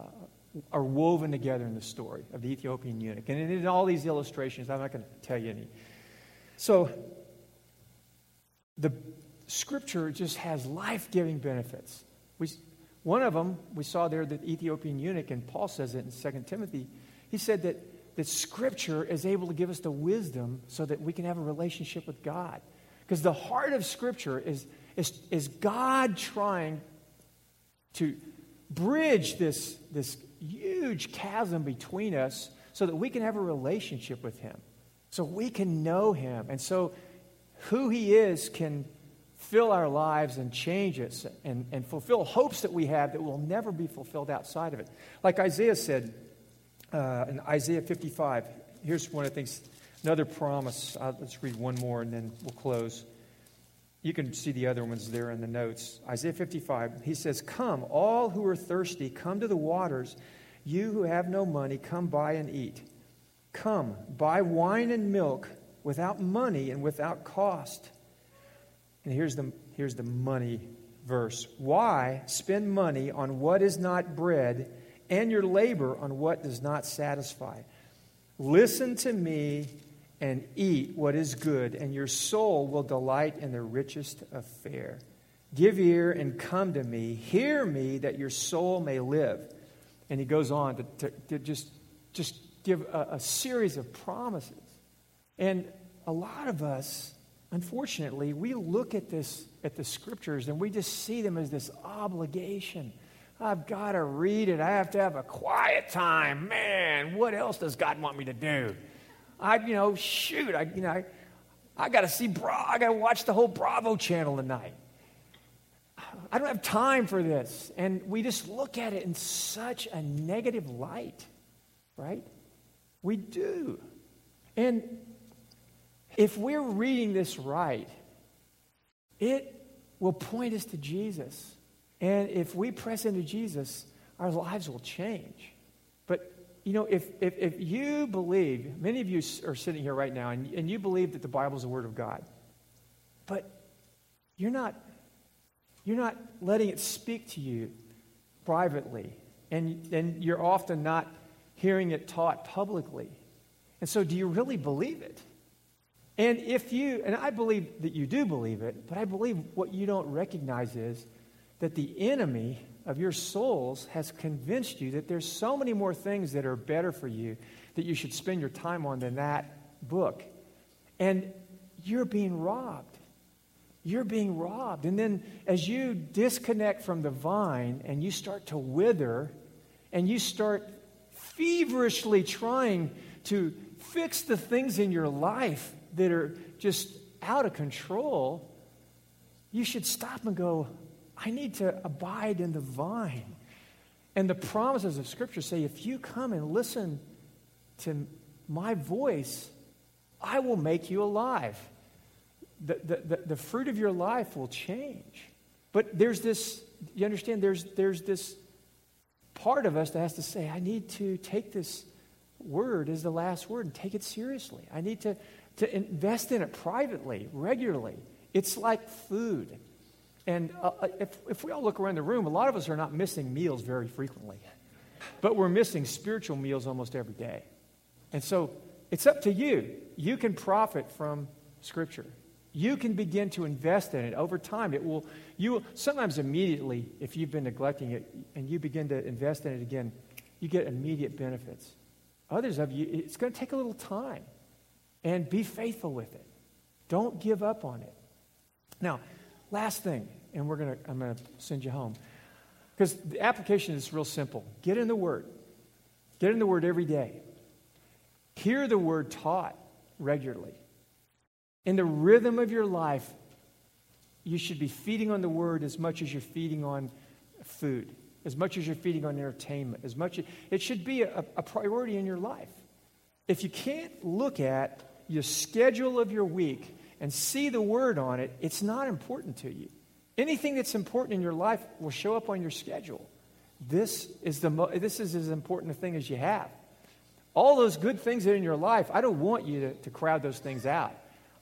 are 0.70 0.84
woven 0.84 1.32
together 1.32 1.64
in 1.64 1.74
the 1.74 1.80
story 1.80 2.24
of 2.34 2.42
the 2.42 2.48
Ethiopian 2.48 3.00
eunuch. 3.00 3.26
And 3.30 3.50
in 3.50 3.66
all 3.66 3.86
these 3.86 4.04
illustrations, 4.04 4.68
I'm 4.68 4.80
not 4.80 4.92
going 4.92 5.04
to 5.04 5.26
tell 5.26 5.38
you 5.38 5.48
any. 5.48 5.66
So, 6.58 6.90
the 8.76 8.92
scripture 9.46 10.10
just 10.10 10.36
has 10.36 10.66
life 10.66 11.10
giving 11.10 11.38
benefits. 11.38 12.04
We, 12.38 12.50
one 13.06 13.22
of 13.22 13.34
them, 13.34 13.56
we 13.72 13.84
saw 13.84 14.08
there 14.08 14.26
the 14.26 14.42
Ethiopian 14.42 14.98
eunuch, 14.98 15.30
and 15.30 15.46
Paul 15.46 15.68
says 15.68 15.94
it 15.94 16.04
in 16.04 16.10
2 16.10 16.42
Timothy. 16.44 16.88
He 17.30 17.38
said 17.38 17.62
that, 17.62 18.16
that 18.16 18.26
scripture 18.26 19.04
is 19.04 19.24
able 19.24 19.46
to 19.46 19.54
give 19.54 19.70
us 19.70 19.78
the 19.78 19.92
wisdom 19.92 20.60
so 20.66 20.84
that 20.84 21.00
we 21.00 21.12
can 21.12 21.24
have 21.24 21.38
a 21.38 21.40
relationship 21.40 22.04
with 22.04 22.20
God. 22.24 22.60
Because 23.02 23.22
the 23.22 23.32
heart 23.32 23.72
of 23.74 23.86
scripture 23.86 24.40
is, 24.40 24.66
is, 24.96 25.20
is 25.30 25.46
God 25.46 26.16
trying 26.16 26.80
to 27.92 28.16
bridge 28.70 29.38
this, 29.38 29.76
this 29.92 30.16
huge 30.40 31.12
chasm 31.12 31.62
between 31.62 32.12
us 32.12 32.50
so 32.72 32.86
that 32.86 32.96
we 32.96 33.08
can 33.08 33.22
have 33.22 33.36
a 33.36 33.40
relationship 33.40 34.20
with 34.24 34.40
Him, 34.40 34.60
so 35.10 35.22
we 35.22 35.48
can 35.48 35.84
know 35.84 36.12
Him. 36.12 36.46
And 36.48 36.60
so 36.60 36.90
who 37.70 37.88
He 37.88 38.16
is 38.16 38.48
can 38.48 38.84
fill 39.50 39.72
our 39.72 39.88
lives 39.88 40.38
and 40.38 40.52
change 40.52 40.98
us 40.98 41.26
and, 41.44 41.66
and 41.72 41.86
fulfill 41.86 42.24
hopes 42.24 42.62
that 42.62 42.72
we 42.72 42.86
have 42.86 43.12
that 43.12 43.22
will 43.22 43.38
never 43.38 43.72
be 43.72 43.86
fulfilled 43.86 44.30
outside 44.30 44.74
of 44.74 44.80
it. 44.80 44.88
Like 45.22 45.38
Isaiah 45.38 45.76
said 45.76 46.14
uh, 46.92 47.26
in 47.28 47.40
Isaiah 47.40 47.82
55, 47.82 48.44
here's 48.84 49.10
one 49.12 49.24
of 49.24 49.30
the 49.30 49.34
things, 49.34 49.60
another 50.02 50.24
promise. 50.24 50.96
Uh, 51.00 51.12
let's 51.20 51.42
read 51.42 51.56
one 51.56 51.76
more 51.76 52.02
and 52.02 52.12
then 52.12 52.32
we'll 52.42 52.54
close. 52.54 53.04
You 54.02 54.12
can 54.12 54.32
see 54.32 54.52
the 54.52 54.68
other 54.68 54.84
ones 54.84 55.10
there 55.10 55.30
in 55.30 55.40
the 55.40 55.48
notes. 55.48 56.00
Isaiah 56.08 56.32
55, 56.32 57.02
he 57.02 57.14
says, 57.14 57.42
Come, 57.42 57.84
all 57.90 58.30
who 58.30 58.44
are 58.46 58.56
thirsty, 58.56 59.10
come 59.10 59.40
to 59.40 59.48
the 59.48 59.56
waters. 59.56 60.16
You 60.64 60.92
who 60.92 61.02
have 61.04 61.28
no 61.28 61.46
money, 61.46 61.76
come 61.78 62.06
buy 62.08 62.32
and 62.32 62.50
eat. 62.50 62.82
Come, 63.52 63.96
buy 64.16 64.42
wine 64.42 64.90
and 64.90 65.12
milk 65.12 65.48
without 65.82 66.20
money 66.20 66.70
and 66.70 66.82
without 66.82 67.24
cost. 67.24 67.90
And 69.06 69.14
here's 69.14 69.36
the, 69.36 69.52
here's 69.76 69.94
the 69.94 70.02
money 70.02 70.60
verse. 71.06 71.46
Why 71.58 72.22
spend 72.26 72.70
money 72.70 73.12
on 73.12 73.38
what 73.38 73.62
is 73.62 73.78
not 73.78 74.16
bread 74.16 74.72
and 75.08 75.30
your 75.30 75.44
labor 75.44 75.96
on 75.96 76.18
what 76.18 76.42
does 76.42 76.60
not 76.60 76.84
satisfy? 76.84 77.62
Listen 78.36 78.96
to 78.96 79.12
me 79.12 79.68
and 80.20 80.44
eat 80.56 80.96
what 80.96 81.14
is 81.14 81.36
good, 81.36 81.74
and 81.74 81.94
your 81.94 82.08
soul 82.08 82.66
will 82.66 82.82
delight 82.82 83.38
in 83.38 83.52
the 83.52 83.62
richest 83.62 84.24
of 84.32 84.44
fare. 84.44 84.98
Give 85.54 85.78
ear 85.78 86.10
and 86.10 86.36
come 86.36 86.74
to 86.74 86.82
me. 86.82 87.14
Hear 87.14 87.64
me 87.64 87.98
that 87.98 88.18
your 88.18 88.30
soul 88.30 88.80
may 88.80 88.98
live. 88.98 89.40
And 90.10 90.18
he 90.18 90.26
goes 90.26 90.50
on 90.50 90.76
to, 90.76 90.82
to, 90.98 91.10
to 91.28 91.38
just, 91.38 91.70
just 92.12 92.34
give 92.64 92.82
a, 92.82 93.08
a 93.12 93.20
series 93.20 93.76
of 93.76 93.92
promises. 93.92 94.52
And 95.38 95.70
a 96.06 96.12
lot 96.12 96.48
of 96.48 96.62
us, 96.62 97.14
unfortunately, 97.50 98.32
we 98.32 98.54
look 98.54 98.94
at 98.94 99.10
this 99.10 99.46
at 99.64 99.76
the 99.76 99.84
scriptures 99.84 100.48
and 100.48 100.60
we 100.60 100.70
just 100.70 101.04
see 101.04 101.22
them 101.22 101.36
as 101.36 101.50
this 101.50 101.70
obligation. 101.84 102.92
I've 103.40 103.66
got 103.66 103.92
to 103.92 104.02
read 104.02 104.48
it. 104.48 104.60
I 104.60 104.70
have 104.70 104.90
to 104.90 104.98
have 104.98 105.16
a 105.16 105.22
quiet 105.22 105.90
time. 105.90 106.48
Man, 106.48 107.16
what 107.16 107.34
else 107.34 107.58
does 107.58 107.76
God 107.76 108.00
want 108.00 108.16
me 108.16 108.24
to 108.26 108.32
do? 108.32 108.74
I, 109.38 109.56
you 109.56 109.74
know, 109.74 109.94
shoot, 109.94 110.54
I, 110.54 110.62
you 110.62 110.80
know, 110.80 110.88
I, 110.88 111.04
I 111.76 111.88
got 111.90 112.02
to 112.02 112.08
see, 112.08 112.28
Bra- 112.28 112.66
I 112.66 112.78
got 112.78 112.86
to 112.86 112.94
watch 112.94 113.24
the 113.24 113.34
whole 113.34 113.48
Bravo 113.48 113.96
channel 113.96 114.36
tonight. 114.36 114.72
I 116.32 116.38
don't 116.38 116.48
have 116.48 116.62
time 116.62 117.06
for 117.06 117.22
this. 117.22 117.70
And 117.76 118.02
we 118.06 118.22
just 118.22 118.48
look 118.48 118.78
at 118.78 118.92
it 118.92 119.04
in 119.04 119.14
such 119.14 119.86
a 119.92 120.00
negative 120.00 120.70
light, 120.70 121.24
right? 121.96 122.22
We 123.02 123.16
do. 123.16 123.78
And 124.56 124.98
if 126.16 126.38
we're 126.38 126.62
reading 126.62 127.12
this 127.12 127.38
right, 127.38 127.88
it 129.18 129.52
will 129.98 130.12
point 130.12 130.54
us 130.54 130.64
to 130.66 130.76
Jesus. 130.76 131.54
And 132.00 132.28
if 132.30 132.54
we 132.54 132.70
press 132.70 133.04
into 133.04 133.22
Jesus, 133.22 133.86
our 134.18 134.30
lives 134.30 134.68
will 134.68 134.80
change. 134.80 135.52
But 136.06 136.32
you 136.64 136.72
know, 136.72 136.86
if, 136.86 137.10
if, 137.20 137.34
if 137.38 137.60
you 137.60 138.06
believe, 138.06 138.78
many 138.80 139.00
of 139.00 139.08
you 139.08 139.22
are 139.46 139.54
sitting 139.54 139.82
here 139.82 139.94
right 139.94 140.12
now, 140.12 140.30
and, 140.30 140.52
and 140.52 140.70
you 140.70 140.78
believe 140.78 141.12
that 141.12 141.22
the 141.22 141.28
Bible 141.28 141.56
is 141.56 141.62
the 141.62 141.68
Word 141.68 141.84
of 141.84 141.94
God, 141.94 142.24
but 143.26 143.48
you're 144.36 144.50
not, 144.50 144.74
you're 145.84 145.96
not 145.96 146.16
letting 146.40 146.68
it 146.68 146.80
speak 146.80 147.28
to 147.30 147.40
you 147.40 147.70
privately, 148.44 149.16
and, 149.50 149.88
and 149.92 150.24
you're 150.24 150.42
often 150.42 150.82
not 150.82 151.06
hearing 151.54 151.92
it 151.92 152.08
taught 152.08 152.44
publicly. 152.44 153.08
And 153.80 153.88
so, 153.88 154.02
do 154.02 154.16
you 154.16 154.26
really 154.26 154.56
believe 154.56 155.02
it? 155.02 155.20
And 156.18 156.38
if 156.38 156.72
you, 156.72 157.02
and 157.04 157.14
I 157.14 157.30
believe 157.30 157.82
that 157.82 157.92
you 157.92 158.06
do 158.06 158.24
believe 158.24 158.62
it, 158.62 158.86
but 158.88 158.96
I 158.96 159.04
believe 159.04 159.36
what 159.54 159.74
you 159.74 159.86
don't 159.86 160.06
recognize 160.06 160.74
is 160.74 161.06
that 161.58 161.74
the 161.74 161.94
enemy 162.10 162.64
of 162.86 162.98
your 162.98 163.12
souls 163.12 163.86
has 163.86 164.12
convinced 164.12 164.80
you 164.80 164.92
that 164.92 165.08
there's 165.08 165.30
so 165.30 165.56
many 165.56 165.72
more 165.72 165.92
things 165.92 166.32
that 166.32 166.46
are 166.46 166.56
better 166.56 166.92
for 166.92 167.08
you 167.08 167.36
that 167.74 167.84
you 167.84 167.94
should 167.94 168.14
spend 168.14 168.40
your 168.40 168.48
time 168.48 168.86
on 168.86 169.00
than 169.00 169.16
that 169.16 169.58
book. 169.86 170.22
And 170.98 171.32
you're 171.82 172.04
being 172.04 172.38
robbed. 172.38 172.98
You're 173.82 174.04
being 174.04 174.38
robbed. 174.38 174.86
And 174.86 174.98
then 174.98 175.22
as 175.46 175.68
you 175.68 175.94
disconnect 175.94 176.82
from 176.82 177.02
the 177.02 177.10
vine 177.10 177.82
and 177.84 178.02
you 178.02 178.10
start 178.10 178.46
to 178.46 178.58
wither 178.58 179.32
and 179.92 180.08
you 180.08 180.18
start 180.18 180.68
feverishly 181.12 182.22
trying 182.22 182.90
to 183.24 183.54
fix 183.78 184.22
the 184.22 184.36
things 184.36 184.78
in 184.78 184.92
your 184.92 185.08
life 185.08 185.74
that 185.96 186.12
are 186.12 186.36
just 186.58 186.96
out 187.22 187.46
of 187.46 187.52
control, 187.52 188.50
you 189.50 189.64
should 189.64 189.86
stop 189.86 190.24
and 190.24 190.36
go, 190.36 190.68
I 191.16 191.30
need 191.30 191.54
to 191.54 191.80
abide 191.84 192.40
in 192.40 192.52
the 192.52 192.60
vine. 192.60 193.36
And 194.14 194.30
the 194.30 194.34
promises 194.34 194.98
of 194.98 195.06
Scripture 195.06 195.42
say 195.42 195.64
if 195.64 195.84
you 195.84 195.98
come 195.98 196.32
and 196.32 196.50
listen 196.52 197.00
to 197.78 198.06
my 198.48 198.74
voice, 198.74 199.50
I 200.20 200.38
will 200.40 200.56
make 200.56 200.90
you 200.90 201.02
alive. 201.02 201.58
The, 202.64 202.80
the, 202.82 202.96
the, 202.96 203.16
the, 203.26 203.36
fruit 203.36 203.68
of 203.68 203.76
your 203.76 203.92
life 203.92 204.36
will 204.36 204.48
change. 204.48 205.28
But 205.72 205.98
there's 205.98 206.22
this, 206.22 206.62
you 206.94 207.04
understand, 207.04 207.42
there's, 207.42 207.64
there's 207.64 208.02
this 208.02 208.34
part 209.34 209.66
of 209.66 209.76
us 209.76 209.90
that 209.90 209.98
has 209.98 210.14
to 210.14 210.22
say, 210.22 210.48
I 210.48 210.58
need 210.58 210.88
to 210.90 211.18
take 211.18 211.52
this 211.52 211.84
word 212.38 212.88
as 212.88 213.02
the 213.02 213.10
last 213.10 213.50
word 213.50 213.66
and 213.66 213.74
take 213.74 213.94
it 213.94 214.02
seriously. 214.02 214.66
I 214.72 214.80
need 214.80 215.02
to, 215.02 215.16
to 215.56 215.74
invest 215.74 216.32
in 216.32 216.42
it 216.42 216.52
privately, 216.52 217.28
regularly. 217.32 217.96
It's 218.34 218.56
like 218.56 218.88
food. 218.88 219.58
And 220.26 220.50
uh, 220.62 220.72
uh, 220.80 220.88
if, 221.00 221.16
if 221.28 221.44
we 221.44 221.52
all 221.52 221.62
look 221.62 221.80
around 221.80 221.94
the 221.94 222.02
room, 222.02 222.26
a 222.26 222.30
lot 222.30 222.48
of 222.48 222.56
us 222.56 222.68
are 222.68 222.76
not 222.76 222.92
missing 222.92 223.32
meals 223.32 223.62
very 223.62 223.86
frequently, 223.86 224.38
but 225.20 225.36
we're 225.36 225.48
missing 225.48 225.84
spiritual 225.84 226.36
meals 226.36 226.66
almost 226.66 226.96
every 226.96 227.14
day. 227.14 227.44
And 228.12 228.22
so 228.22 228.50
it's 228.90 229.06
up 229.06 229.22
to 229.22 229.32
you. 229.32 229.76
You 229.96 230.16
can 230.16 230.34
profit 230.34 230.90
from 230.90 231.28
Scripture. 231.60 232.06
You 232.52 232.76
can 232.76 232.94
begin 232.94 233.30
to 233.30 233.44
invest 233.44 233.94
in 233.94 234.04
it 234.04 234.14
over 234.14 234.38
time. 234.38 234.74
It 234.74 234.82
will, 234.82 235.06
you 235.36 235.52
will, 235.52 235.62
sometimes 235.74 236.18
immediately, 236.18 236.88
if 237.00 237.16
you've 237.16 237.30
been 237.30 237.44
neglecting 237.44 237.92
it 237.92 238.12
and 238.34 238.48
you 238.48 238.58
begin 238.58 238.88
to 238.88 239.06
invest 239.06 239.44
in 239.46 239.52
it 239.52 239.62
again, 239.62 239.92
you 240.40 240.48
get 240.48 240.66
immediate 240.66 241.16
benefits. 241.16 241.74
Others 242.30 242.58
of 242.58 242.72
you, 242.72 242.88
it's 242.90 243.16
going 243.16 243.32
to 243.32 243.38
take 243.38 243.52
a 243.52 243.56
little 243.56 243.74
time. 243.74 244.22
And 245.06 245.30
be 245.30 245.42
faithful 245.42 245.94
with 245.94 246.14
it. 246.14 246.26
Don't 246.88 247.18
give 247.18 247.42
up 247.42 247.64
on 247.64 247.80
it. 247.80 247.94
Now, 248.80 249.00
Last 249.50 249.82
thing, 249.82 250.08
and 250.34 250.48
we're 250.48 250.56
gonna, 250.56 250.76
I'm 250.88 250.98
going 250.98 251.14
to 251.14 251.22
send 251.38 251.64
you 251.64 251.70
home. 251.70 251.94
Because 252.74 252.94
the 252.94 253.20
application 253.20 253.74
is 253.74 253.92
real 253.92 254.04
simple. 254.04 254.44
Get 254.62 254.76
in 254.76 254.88
the 254.88 254.96
Word. 254.96 255.26
Get 256.18 256.32
in 256.32 256.38
the 256.38 256.46
Word 256.46 256.64
every 256.64 256.84
day. 256.84 257.22
Hear 258.36 258.66
the 258.66 258.78
Word 258.78 259.10
taught 259.10 259.56
regularly. 259.98 260.54
In 261.64 261.76
the 261.76 261.84
rhythm 261.84 262.38
of 262.38 262.50
your 262.50 262.66
life, 262.66 263.08
you 264.24 264.38
should 264.38 264.58
be 264.58 264.68
feeding 264.68 265.10
on 265.10 265.22
the 265.22 265.28
Word 265.28 265.62
as 265.62 265.78
much 265.78 266.02
as 266.02 266.12
you're 266.12 266.20
feeding 266.20 266.64
on 266.64 266.90
food, 267.44 267.94
as 268.24 268.36
much 268.36 268.58
as 268.58 268.66
you're 268.66 268.76
feeding 268.76 269.04
on 269.04 269.16
entertainment, 269.16 269.84
as 269.84 269.96
much. 269.96 270.20
It 270.50 270.60
should 270.60 270.84
be 270.84 271.02
a, 271.02 271.24
a 271.36 271.42
priority 271.42 271.96
in 271.96 272.04
your 272.04 272.18
life. 272.18 272.52
If 273.28 273.42
you 273.42 273.48
can't 273.48 274.04
look 274.04 274.40
at 274.40 274.80
your 275.08 275.22
schedule 275.22 276.00
of 276.00 276.12
your 276.12 276.24
week 276.24 276.76
and 277.00 277.12
see 277.12 277.48
the 277.48 277.60
word 277.60 277.98
on 277.98 278.20
it, 278.20 278.36
it's 278.40 278.62
not 278.62 278.88
important 278.88 279.38
to 279.38 279.52
you. 279.52 279.68
Anything 280.18 280.54
that's 280.54 280.74
important 280.74 281.14
in 281.14 281.20
your 281.20 281.32
life 281.32 281.60
will 281.78 281.90
show 281.90 282.16
up 282.16 282.30
on 282.30 282.40
your 282.40 282.50
schedule. 282.50 283.06
This 283.60 284.08
is, 284.22 284.40
the 284.40 284.50
mo- 284.50 284.70
this 284.74 285.00
is 285.00 285.14
as 285.14 285.28
important 285.28 285.72
a 285.72 285.74
thing 285.74 285.94
as 285.94 286.08
you 286.08 286.16
have. 286.16 286.48
All 287.34 287.56
those 287.56 287.76
good 287.76 288.00
things 288.00 288.24
that 288.24 288.32
are 288.32 288.34
in 288.34 288.42
your 288.42 288.56
life, 288.56 288.90
I 288.92 289.02
don't 289.02 289.20
want 289.20 289.46
you 289.46 289.60
to, 289.60 289.74
to 289.74 289.90
crowd 289.90 290.22
those 290.22 290.38
things 290.38 290.64
out. 290.64 290.94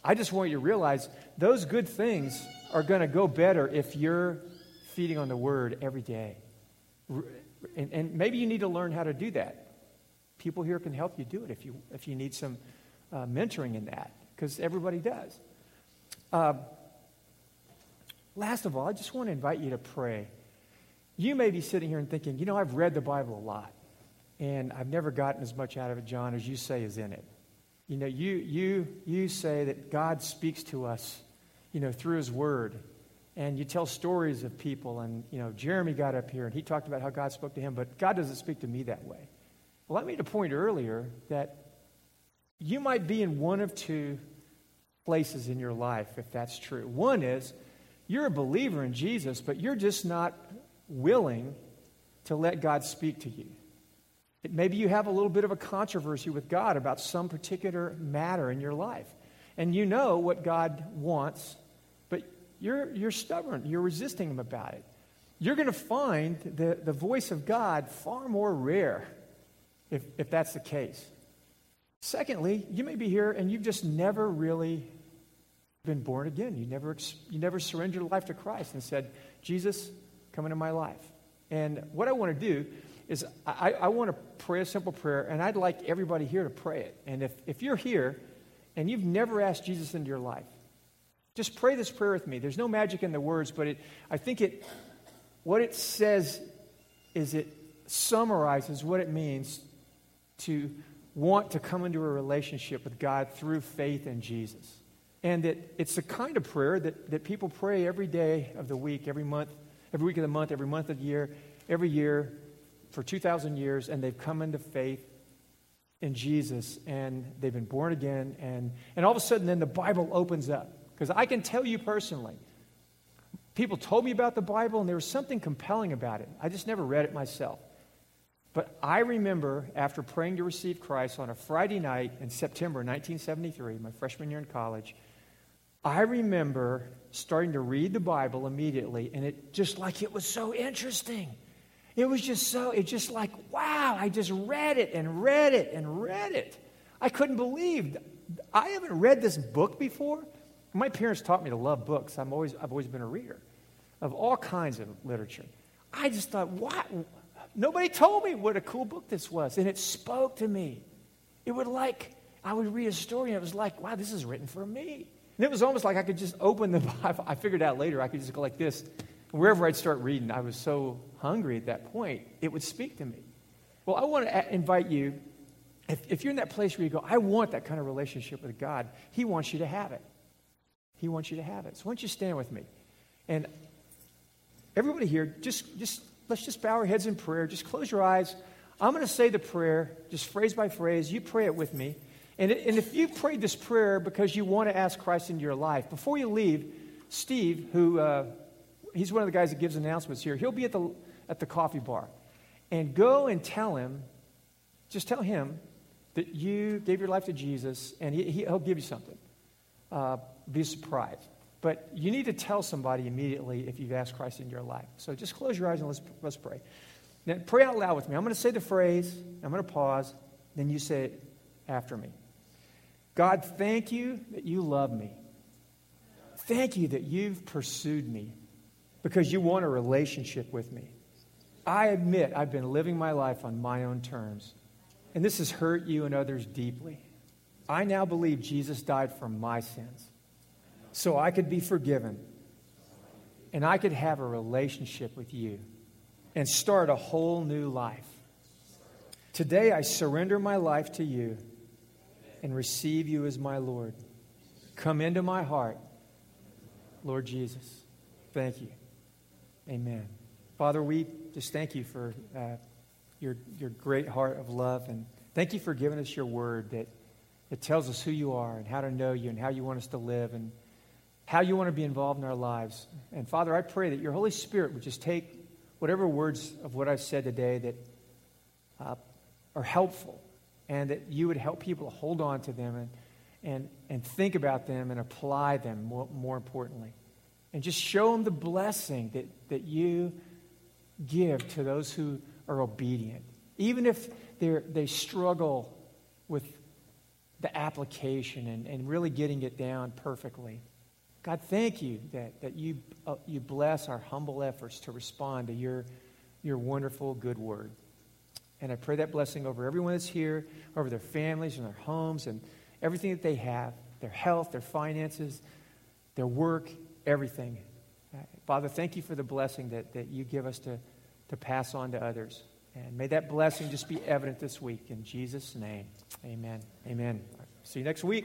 I 0.03 0.15
just 0.15 0.33
want 0.33 0.51
you 0.51 0.57
to 0.57 0.62
realize 0.62 1.09
those 1.39 1.65
good 1.65 1.89
things 1.89 2.45
are 2.73 2.83
going 2.83 3.01
to 3.01 3.07
go 3.07 3.27
better 3.29 3.69
if 3.69 3.97
you're 3.97 4.39
feeding 4.95 5.19
on 5.19 5.29
the 5.29 5.37
word 5.37 5.79
every 5.81 6.03
day. 6.03 6.37
And, 7.77 7.93
and, 7.93 8.15
maybe 8.15 8.39
you 8.39 8.47
need 8.47 8.61
to 8.61 8.69
learn 8.69 8.93
how 8.93 9.05
to 9.05 9.15
do 9.15 9.31
that. 9.33 9.73
People 10.39 10.62
here 10.62 10.79
can 10.79 10.93
help 10.93 11.19
you 11.19 11.25
do 11.25 11.45
it 11.45 11.51
if 11.51 11.65
you, 11.65 11.81
if 11.93 12.07
you 12.07 12.15
need 12.15 12.35
some 12.35 12.59
uh, 13.12 13.26
mentoring 13.26 13.74
in 13.74 13.86
that, 13.86 14.11
because 14.34 14.61
everybody 14.61 14.98
does. 14.98 15.38
Uh, 16.32 16.55
last 18.36 18.66
of 18.66 18.76
all, 18.76 18.88
I 18.88 18.92
just 18.92 19.14
want 19.14 19.28
to 19.28 19.32
invite 19.32 19.61
you 19.61 19.70
to 19.70 19.78
pray. 19.78 20.28
You 21.16 21.34
may 21.34 21.50
be 21.50 21.61
sitting 21.61 21.88
here 21.88 21.98
and 21.98 22.11
thinking, 22.11 22.38
you 22.38 22.44
know, 22.44 22.57
I've 22.57 22.74
read 22.74 22.94
the 22.94 23.00
Bible 23.00 23.38
a 23.38 23.44
lot, 23.44 23.72
and 24.40 24.72
I've 24.72 24.88
never 24.88 25.11
gotten 25.11 25.42
as 25.42 25.55
much 25.55 25.76
out 25.76 25.90
of 25.90 25.98
it, 25.98 26.05
John, 26.05 26.34
as 26.34 26.46
you 26.46 26.57
say 26.57 26.82
is 26.82 26.98
in 26.98 27.12
it. 27.12 27.24
You 27.86 27.98
know, 27.98 28.07
you, 28.07 28.36
you, 28.36 28.88
you 29.05 29.28
say 29.28 29.64
that 29.64 29.90
God 29.90 30.22
speaks 30.22 30.62
to 30.64 30.86
us, 30.86 31.20
you 31.72 31.80
know, 31.80 31.92
through 31.92 32.16
His 32.16 32.32
Word. 32.32 32.78
And 33.36 33.59
you 33.59 33.64
tell 33.64 33.84
stories 33.84 34.44
of 34.44 34.57
people. 34.59 35.00
And, 35.00 35.24
you 35.32 35.40
know, 35.40 35.50
Jeremy 35.50 35.92
got 35.92 36.14
up 36.14 36.30
here 36.30 36.44
and 36.46 36.55
he 36.55 36.62
talked 36.62 36.86
about 36.86 37.02
how 37.02 37.11
God 37.11 37.32
spoke 37.32 37.55
to 37.55 37.61
him, 37.61 37.74
but 37.74 37.98
God 37.98 38.14
doesn't 38.14 38.36
speak 38.36 38.61
to 38.61 38.68
me 38.68 38.84
that 38.84 39.05
way. 39.05 39.28
Well, 39.88 40.00
I 40.00 40.07
made 40.07 40.20
a 40.20 40.24
point 40.24 40.52
earlier 40.52 41.11
that 41.30 41.64
you 42.59 42.80
might 42.80 43.07
be 43.07 43.22
in 43.22 43.38
one 43.38 43.61
of 43.61 43.74
two 43.74 44.18
places 45.05 45.48
in 45.48 45.59
your 45.59 45.72
life 45.72 46.09
if 46.16 46.30
that's 46.32 46.59
true. 46.59 46.86
One 46.86 47.22
is 47.22 47.52
you're 48.07 48.26
a 48.26 48.30
believer 48.30 48.84
in 48.84 48.92
Jesus, 48.92 49.40
but 49.40 49.61
you're 49.61 49.76
just 49.76 50.05
not 50.05 50.34
willing 50.88 51.55
to 52.24 52.36
let 52.36 52.61
God 52.61 52.84
speak 52.84 53.20
to 53.20 53.30
you. 53.30 53.46
Maybe 54.48 54.76
you 54.76 54.88
have 54.88 55.07
a 55.07 55.11
little 55.11 55.30
bit 55.30 55.44
of 55.44 55.50
a 55.50 55.57
controversy 55.57 56.30
with 56.30 56.48
God 56.48 56.76
about 56.76 57.00
some 57.00 57.28
particular 57.28 57.96
matter 57.98 58.50
in 58.50 58.61
your 58.61 58.74
life. 58.74 59.07
And 59.57 59.74
you 59.74 59.86
know 59.86 60.18
what 60.18 60.42
God 60.42 60.84
wants, 60.96 61.57
but 62.09 62.22
you're, 62.61 62.92
you're 62.92 63.11
stubborn. 63.11 63.64
You're 63.64 63.80
resisting 63.80 64.30
Him 64.30 64.38
about 64.38 64.74
it. 64.74 64.84
You're 65.38 65.57
going 65.57 65.66
to 65.66 65.72
find 65.72 66.38
the, 66.40 66.78
the 66.82 66.92
voice 66.92 67.30
of 67.30 67.46
God 67.46 67.88
far 67.88 68.28
more 68.28 68.55
rare 68.55 69.07
if, 69.90 70.02
if 70.18 70.30
that's 70.30 70.52
the 70.52 70.61
case. 70.61 71.02
Secondly, 72.05 72.66
you 72.70 72.84
may 72.84 72.96
be 72.96 73.09
here 73.09 73.30
and 73.30 73.50
you've 73.50 73.62
just 73.62 73.82
never 73.82 74.28
really 74.28 74.84
been 75.86 76.02
born 76.02 76.26
again. 76.26 76.55
You 76.55 76.66
never, 76.66 76.94
you 77.30 77.38
never 77.38 77.59
surrendered 77.59 77.94
your 77.94 78.11
life 78.11 78.26
to 78.26 78.34
Christ 78.34 78.74
and 78.74 78.82
said, 78.82 79.11
Jesus, 79.40 79.90
come 80.32 80.44
into 80.44 80.55
my 80.55 80.72
life. 80.72 81.00
And 81.50 81.82
what 81.92 82.07
I 82.09 82.12
want 82.12 82.38
to 82.38 82.46
do 82.46 82.66
is 83.09 83.24
I, 83.46 83.72
I 83.72 83.88
want 83.88 84.11
to 84.11 84.16
pray 84.44 84.61
a 84.61 84.66
simple 84.66 84.92
prayer, 84.92 85.22
and 85.22 85.42
I'd 85.42 85.57
like 85.57 85.84
everybody 85.84 86.26
here 86.26 86.44
to 86.44 86.50
pray 86.50 86.80
it. 86.80 87.00
And 87.07 87.22
if, 87.22 87.32
if 87.46 87.62
you're 87.62 87.74
here 87.74 88.20
and 88.76 88.90
you've 88.90 89.02
never 89.02 89.40
asked 89.40 89.64
Jesus 89.64 89.94
into 89.94 90.09
your 90.09 90.18
life, 90.18 90.44
just 91.34 91.57
pray 91.57 91.74
this 91.74 91.90
prayer 91.90 92.12
with 92.12 92.26
me. 92.26 92.38
There's 92.38 92.59
no 92.59 92.68
magic 92.68 93.02
in 93.02 93.12
the 93.12 93.20
words, 93.20 93.50
but 93.50 93.66
it, 93.66 93.80
I 94.11 94.18
think 94.18 94.42
it, 94.42 94.62
what 95.42 95.62
it 95.62 95.74
says 95.74 96.38
is 97.14 97.32
it 97.32 97.48
summarizes 97.86 98.84
what 98.84 99.00
it 99.00 99.09
means 99.09 99.59
to 100.40 100.70
want 101.15 101.53
to 101.53 101.61
come 101.61 101.85
into 101.85 102.03
a 102.03 102.09
relationship 102.09 102.85
with 102.85 102.99
God 102.99 103.31
through 103.33 103.61
faith 103.61 104.07
in 104.07 104.21
Jesus. 104.21 104.81
And 105.23 105.45
that 105.45 105.75
it's 105.79 105.95
the 105.95 106.03
kind 106.03 106.37
of 106.37 106.45
prayer 106.45 106.79
that, 106.79 107.11
that 107.11 107.25
people 107.25 107.49
pray 107.49 107.87
every 107.87 108.07
day 108.07 108.53
of 108.57 108.69
the 108.69 108.77
week, 108.77 109.09
every 109.09 109.25
month, 109.25 109.51
every 109.93 110.07
week 110.07 110.17
of 110.19 110.23
the 110.23 110.29
month, 110.29 110.53
every 110.53 110.67
month 110.67 110.91
of 110.91 110.99
the 110.99 111.05
year, 111.05 111.31
every 111.69 111.89
year 111.89 112.33
for 112.91 113.03
2,000 113.03 113.57
years, 113.57 113.89
and 113.89 114.03
they've 114.03 114.17
come 114.17 114.43
into 114.43 114.59
faith 114.59 115.05
in 116.01 116.15
Jesus, 116.15 116.79
and 116.87 117.25
they've 117.41 117.53
been 117.53 117.65
born 117.65 117.93
again, 117.93 118.37
and, 118.39 118.73
and 118.95 119.07
all 119.07 119.11
of 119.11 119.17
a 119.17 119.21
sudden, 119.21 119.47
then 119.47 119.59
the 119.59 119.67
Bible 119.67 120.11
opens 120.12 120.51
up. 120.51 120.79
Because 120.95 121.11
I 121.11 121.27
can 121.27 121.43
tell 121.43 121.67
you 121.67 121.79
personally, 121.79 122.35
people 123.55 123.77
told 123.77 124.05
me 124.05 124.11
about 124.11 124.35
the 124.35 124.43
Bible, 124.43 124.81
and 124.81 124.89
there 124.89 124.97
was 124.97 125.07
something 125.07 125.41
compelling 125.41 125.93
about 125.93 126.21
it. 126.21 126.29
I 126.43 126.49
just 126.49 126.67
never 126.67 126.85
read 126.85 127.05
it 127.05 127.15
myself. 127.15 127.59
But 128.55 128.78
I 128.80 129.00
remember 129.00 129.68
after 129.74 130.02
praying 130.02 130.36
to 130.36 130.44
receive 130.44 130.80
Christ 130.80 131.18
on 131.18 131.28
a 131.28 131.34
Friday 131.34 131.80
night 131.80 132.12
in 132.20 132.30
September 132.30 132.78
1973, 132.78 133.78
my 133.78 133.90
freshman 133.90 134.30
year 134.30 134.38
in 134.38 134.44
college, 134.44 134.94
I 135.84 136.02
remember 136.02 136.88
starting 137.11 137.52
to 137.52 137.61
read 137.61 137.92
the 137.92 138.00
Bible 138.00 138.46
immediately, 138.46 139.11
and 139.12 139.24
it 139.24 139.52
just 139.52 139.78
like 139.78 140.02
it 140.02 140.12
was 140.12 140.24
so 140.24 140.55
interesting. 140.55 141.34
It 141.96 142.07
was 142.07 142.20
just 142.20 142.48
so, 142.48 142.70
it 142.70 142.84
just 142.84 143.11
like, 143.11 143.32
wow, 143.50 143.96
I 143.98 144.09
just 144.09 144.30
read 144.30 144.78
it 144.78 144.94
and 144.94 145.22
read 145.22 145.52
it 145.52 145.72
and 145.74 146.00
read 146.00 146.32
it. 146.32 146.57
I 147.00 147.09
couldn't 147.09 147.36
believe. 147.36 147.96
I 148.52 148.68
haven't 148.68 148.98
read 148.98 149.20
this 149.20 149.36
book 149.36 149.80
before. 149.80 150.24
My 150.72 150.88
parents 150.88 151.20
taught 151.22 151.42
me 151.42 151.50
to 151.50 151.57
love 151.57 151.84
books. 151.84 152.18
I'm 152.18 152.32
always, 152.32 152.55
I've 152.55 152.70
always 152.70 152.86
been 152.86 153.02
a 153.02 153.07
reader 153.07 153.40
of 154.00 154.14
all 154.14 154.36
kinds 154.36 154.78
of 154.78 154.88
literature. 155.05 155.44
I 155.92 156.09
just 156.09 156.30
thought, 156.30 156.48
what? 156.48 156.86
Nobody 157.55 157.88
told 157.88 158.24
me 158.24 158.34
what 158.34 158.57
a 158.57 158.61
cool 158.61 158.84
book 158.84 159.09
this 159.09 159.30
was. 159.30 159.59
And 159.59 159.68
it 159.68 159.78
spoke 159.78 160.36
to 160.36 160.48
me. 160.48 160.82
It 161.46 161.52
would 161.52 161.66
like, 161.66 162.11
I 162.42 162.52
would 162.52 162.72
read 162.72 162.88
a 162.88 162.92
story 162.92 163.30
and 163.30 163.36
it 163.36 163.40
was 163.40 163.55
like, 163.55 163.80
wow, 163.80 163.94
this 163.94 164.12
is 164.12 164.24
written 164.24 164.46
for 164.46 164.64
me. 164.64 165.07
And 165.36 165.44
it 165.44 165.50
was 165.50 165.62
almost 165.62 165.84
like 165.84 165.96
I 165.96 166.02
could 166.02 166.18
just 166.18 166.34
open 166.40 166.72
the 166.72 166.80
Bible. 167.02 167.24
I 167.26 167.34
figured 167.34 167.62
out 167.62 167.78
later 167.78 168.00
I 168.00 168.09
could 168.09 168.20
just 168.20 168.32
go 168.32 168.40
like 168.40 168.59
this 168.59 168.84
wherever 169.34 169.66
I'd 169.66 169.74
start 169.74 169.98
reading, 169.98 170.30
I 170.30 170.40
was 170.40 170.55
so 170.55 171.00
hungry 171.18 171.57
at 171.57 171.66
that 171.66 171.92
point, 171.92 172.22
it 172.40 172.52
would 172.52 172.62
speak 172.62 172.98
to 172.98 173.05
me. 173.05 173.18
Well, 173.84 173.96
I 173.96 174.05
want 174.05 174.26
to 174.26 174.55
invite 174.55 174.92
you, 174.92 175.14
if, 175.88 176.00
if 176.09 176.22
you're 176.22 176.30
in 176.30 176.36
that 176.36 176.50
place 176.50 176.78
where 176.78 176.84
you 176.84 176.90
go, 176.90 177.05
I 177.05 177.18
want 177.18 177.50
that 177.50 177.64
kind 177.64 177.80
of 177.80 177.86
relationship 177.86 178.42
with 178.42 178.57
God, 178.61 178.88
He 179.11 179.24
wants 179.24 179.52
you 179.52 179.59
to 179.59 179.66
have 179.66 179.90
it. 179.90 180.02
He 180.94 181.09
wants 181.09 181.32
you 181.32 181.38
to 181.38 181.42
have 181.42 181.66
it. 181.66 181.76
So 181.76 181.82
why 181.82 181.90
don't 181.90 182.02
you 182.02 182.09
stand 182.09 182.36
with 182.36 182.52
me? 182.52 182.62
And 183.26 183.48
everybody 184.76 185.07
here, 185.07 185.26
just, 185.40 185.78
just 185.80 186.00
let's 186.29 186.45
just 186.45 186.62
bow 186.62 186.70
our 186.70 186.87
heads 186.87 187.07
in 187.07 187.14
prayer. 187.14 187.47
Just 187.47 187.64
close 187.64 187.91
your 187.91 188.03
eyes. 188.03 188.35
I'm 188.81 188.93
going 188.93 189.03
to 189.03 189.12
say 189.12 189.29
the 189.29 189.39
prayer, 189.39 189.97
just 190.11 190.27
phrase 190.27 190.55
by 190.55 190.68
phrase. 190.68 191.12
You 191.12 191.20
pray 191.20 191.47
it 191.47 191.55
with 191.55 191.72
me. 191.72 191.97
And, 192.39 192.51
and 192.51 192.77
if 192.77 192.95
you 192.95 193.09
prayed 193.09 193.41
this 193.41 193.55
prayer 193.55 194.01
because 194.01 194.35
you 194.35 194.45
want 194.45 194.68
to 194.68 194.77
ask 194.77 194.99
Christ 194.99 195.31
into 195.31 195.43
your 195.43 195.55
life, 195.55 195.89
before 195.89 196.18
you 196.18 196.29
leave, 196.29 196.72
Steve, 197.09 197.68
who 197.72 198.01
uh, 198.01 198.27
he's 198.95 199.12
one 199.12 199.22
of 199.22 199.27
the 199.27 199.33
guys 199.33 199.51
that 199.51 199.61
gives 199.61 199.77
announcements 199.77 200.22
here. 200.22 200.37
He'll 200.37 200.53
be 200.53 200.64
at 200.64 200.72
the, 200.72 200.91
at 201.29 201.41
the 201.41 201.47
coffee 201.47 201.79
bar. 201.79 202.09
And 202.70 202.95
go 202.95 203.27
and 203.27 203.43
tell 203.43 203.77
him, 203.77 204.03
just 204.89 205.07
tell 205.07 205.22
him 205.22 205.61
that 206.14 206.35
you 206.35 206.81
gave 206.81 207.01
your 207.01 207.09
life 207.09 207.27
to 207.27 207.33
Jesus, 207.33 207.95
and 208.01 208.14
he, 208.14 208.45
will 208.49 208.59
give 208.59 208.79
you 208.79 208.83
something. 208.83 209.18
Uh, 209.93 210.16
be 210.51 210.64
surprised. 210.64 211.29
But 211.65 211.89
you 211.95 212.11
need 212.11 212.27
to 212.27 212.35
tell 212.35 212.62
somebody 212.62 213.07
immediately 213.07 213.67
if 213.67 213.81
you've 213.81 213.93
asked 213.93 214.19
Christ 214.19 214.39
into 214.39 214.51
your 214.51 214.61
life. 214.61 214.85
So 214.99 215.15
just 215.15 215.35
close 215.35 215.59
your 215.59 215.67
eyes 215.71 215.79
and 215.79 215.89
let's, 215.89 216.03
let's 216.21 216.37
pray. 216.37 216.61
Now, 217.25 217.37
pray 217.47 217.65
out 217.65 217.79
loud 217.79 217.97
with 217.97 218.07
me. 218.07 218.15
I'm 218.15 218.23
going 218.23 218.35
to 218.35 218.41
say 218.41 218.51
the 218.51 218.61
phrase, 218.61 219.17
I'm 219.43 219.51
going 219.51 219.65
to 219.65 219.73
pause, 219.73 220.15
then 220.57 220.69
you 220.69 220.79
say 220.79 221.05
it 221.05 221.25
after 221.67 221.97
me. 221.97 222.11
God, 223.15 223.47
thank 223.57 223.93
you 223.93 224.21
that 224.33 224.45
you 224.45 224.61
love 224.61 224.93
me. 224.93 225.12
Thank 226.41 226.77
you 226.77 226.89
that 226.89 227.05
you've 227.05 227.47
pursued 227.47 228.07
me 228.07 228.35
because 229.03 229.33
you 229.33 229.41
want 229.41 229.65
a 229.65 229.69
relationship 229.69 230.53
with 230.53 230.71
me. 230.71 230.91
I 231.67 231.87
admit 231.87 232.35
I've 232.37 232.53
been 232.53 232.75
living 232.75 232.99
my 232.99 233.12
life 233.12 233.43
on 233.43 233.62
my 233.62 233.85
own 233.85 234.03
terms, 234.03 234.53
and 235.15 235.25
this 235.25 235.39
has 235.39 235.51
hurt 235.51 235.87
you 235.87 236.05
and 236.05 236.15
others 236.15 236.45
deeply. 236.45 237.01
I 237.71 237.85
now 237.85 238.05
believe 238.05 238.43
Jesus 238.43 238.83
died 238.83 239.15
for 239.19 239.31
my 239.31 239.61
sins 239.61 240.11
so 240.95 241.18
I 241.18 241.32
could 241.32 241.51
be 241.51 241.59
forgiven 241.59 242.18
and 243.53 243.66
I 243.66 243.78
could 243.78 243.92
have 243.92 244.20
a 244.20 244.24
relationship 244.24 245.16
with 245.16 245.34
you 245.34 245.59
and 246.36 246.49
start 246.49 246.88
a 246.88 246.95
whole 246.95 247.45
new 247.45 247.68
life. 247.68 248.07
Today, 249.32 249.72
I 249.72 249.80
surrender 249.80 250.38
my 250.38 250.55
life 250.57 250.92
to 250.92 251.05
you 251.05 251.36
and 252.45 252.55
receive 252.55 253.09
you 253.09 253.26
as 253.26 253.40
my 253.40 253.59
Lord. 253.59 253.95
Come 254.76 255.01
into 255.01 255.20
my 255.20 255.42
heart, 255.42 255.78
Lord 257.03 257.26
Jesus. 257.26 257.82
Thank 258.32 258.62
you. 258.62 258.68
Amen. 259.68 260.09
Father, 260.59 260.80
we 260.80 261.09
just 261.32 261.53
thank 261.53 261.74
you 261.74 261.82
for 261.82 262.14
uh, 262.36 262.57
your, 263.18 263.36
your 263.59 263.70
great 263.70 264.09
heart 264.09 264.38
of 264.38 264.49
love. 264.49 264.88
And 264.88 265.07
thank 265.34 265.55
you 265.55 265.59
for 265.59 265.74
giving 265.74 265.99
us 265.99 266.14
your 266.14 266.26
word 266.26 266.70
that, 266.70 266.86
that 267.51 267.61
tells 267.61 267.90
us 267.90 268.01
who 268.01 268.12
you 268.12 268.34
are 268.34 268.59
and 268.59 268.66
how 268.68 268.80
to 268.80 268.92
know 268.92 269.12
you 269.12 269.30
and 269.30 269.38
how 269.38 269.49
you 269.49 269.64
want 269.64 269.78
us 269.78 269.88
to 269.88 269.99
live 269.99 270.34
and 270.34 270.53
how 271.27 271.41
you 271.41 271.57
want 271.57 271.68
to 271.68 271.72
be 271.72 271.85
involved 271.85 272.18
in 272.18 272.25
our 272.25 272.35
lives. 272.35 272.87
And 273.12 273.29
Father, 273.29 273.55
I 273.55 273.62
pray 273.62 273.91
that 273.91 274.01
your 274.01 274.12
Holy 274.12 274.31
Spirit 274.31 274.75
would 274.75 274.83
just 274.83 275.03
take 275.03 275.39
whatever 275.79 276.07
words 276.07 276.53
of 276.62 276.75
what 276.75 276.89
I've 276.89 277.01
said 277.01 277.25
today 277.25 277.59
that 277.59 277.75
uh, 278.81 278.95
are 279.57 279.62
helpful 279.62 280.20
and 280.68 280.91
that 280.91 281.11
you 281.11 281.29
would 281.29 281.37
help 281.37 281.61
people 281.61 281.91
hold 281.91 282.20
on 282.20 282.41
to 282.43 282.53
them 282.53 282.77
and, 282.77 282.91
and, 283.43 283.68
and 283.89 284.05
think 284.05 284.35
about 284.35 284.66
them 284.66 284.91
and 284.91 285.01
apply 285.01 285.59
them 285.59 285.85
more, 285.85 286.09
more 286.12 286.37
importantly. 286.37 286.93
And 287.53 287.62
just 287.62 287.81
show 287.81 288.12
them 288.12 288.25
the 288.25 288.31
blessing 288.31 289.11
that, 289.14 289.27
that 289.49 289.62
you 289.62 290.12
give 291.07 291.47
to 291.55 291.62
those 291.62 291.93
who 291.93 292.20
are 292.49 292.61
obedient. 292.61 293.25
Even 293.59 293.87
if 293.87 294.09
they 294.39 294.49
they 294.49 294.87
struggle 294.87 295.72
with 296.29 296.45
the 297.41 297.57
application 297.57 298.49
and, 298.49 298.66
and 298.66 298.89
really 298.89 299.11
getting 299.11 299.43
it 299.43 299.57
down 299.57 299.93
perfectly. 299.93 300.62
God, 301.25 301.41
thank 301.49 301.81
you 301.81 302.01
that, 302.12 302.41
that 302.43 302.55
you, 302.55 302.77
uh, 303.07 303.14
you 303.27 303.41
bless 303.41 303.89
our 303.89 303.99
humble 303.99 304.43
efforts 304.43 304.79
to 304.81 304.93
respond 304.93 305.49
to 305.49 305.55
your, 305.55 305.87
your 306.43 306.59
wonderful 306.59 307.14
good 307.14 307.39
word. 307.39 307.72
And 308.61 308.70
I 308.70 308.77
pray 308.77 308.97
that 308.97 309.11
blessing 309.11 309.47
over 309.47 309.64
everyone 309.64 309.95
that's 309.95 310.07
here, 310.07 310.47
over 310.77 310.91
their 310.91 310.99
families 310.99 311.57
and 311.57 311.66
their 311.66 311.81
homes 311.81 312.27
and 312.27 312.43
everything 312.83 313.11
that 313.11 313.22
they 313.22 313.35
have 313.37 313.72
their 314.01 314.11
health, 314.11 314.53
their 314.53 314.61
finances, 314.61 315.41
their 316.14 316.27
work, 316.27 316.68
everything. 317.07 317.57
Uh, 318.12 318.18
Father, 318.47 318.68
thank 318.68 318.95
you 318.95 319.01
for 319.01 319.14
the 319.14 319.22
blessing 319.22 319.70
that, 319.70 319.95
that 319.95 320.09
you 320.09 320.25
give 320.25 320.45
us 320.45 320.59
to, 320.59 320.79
to 321.31 321.37
pass 321.39 321.75
on 321.75 321.93
to 321.93 322.05
others. 322.05 322.43
And 322.75 322.99
may 322.99 323.07
that 323.07 323.31
blessing 323.31 323.70
just 323.70 323.89
be 323.89 323.99
evident 324.03 324.41
this 324.41 324.61
week. 324.61 324.91
In 324.91 325.03
Jesus' 325.05 325.55
name, 325.55 325.87
amen. 326.22 326.61
Amen. 326.87 327.22
See 327.62 327.79
you 327.79 327.85
next 327.87 328.05
week. 328.05 328.22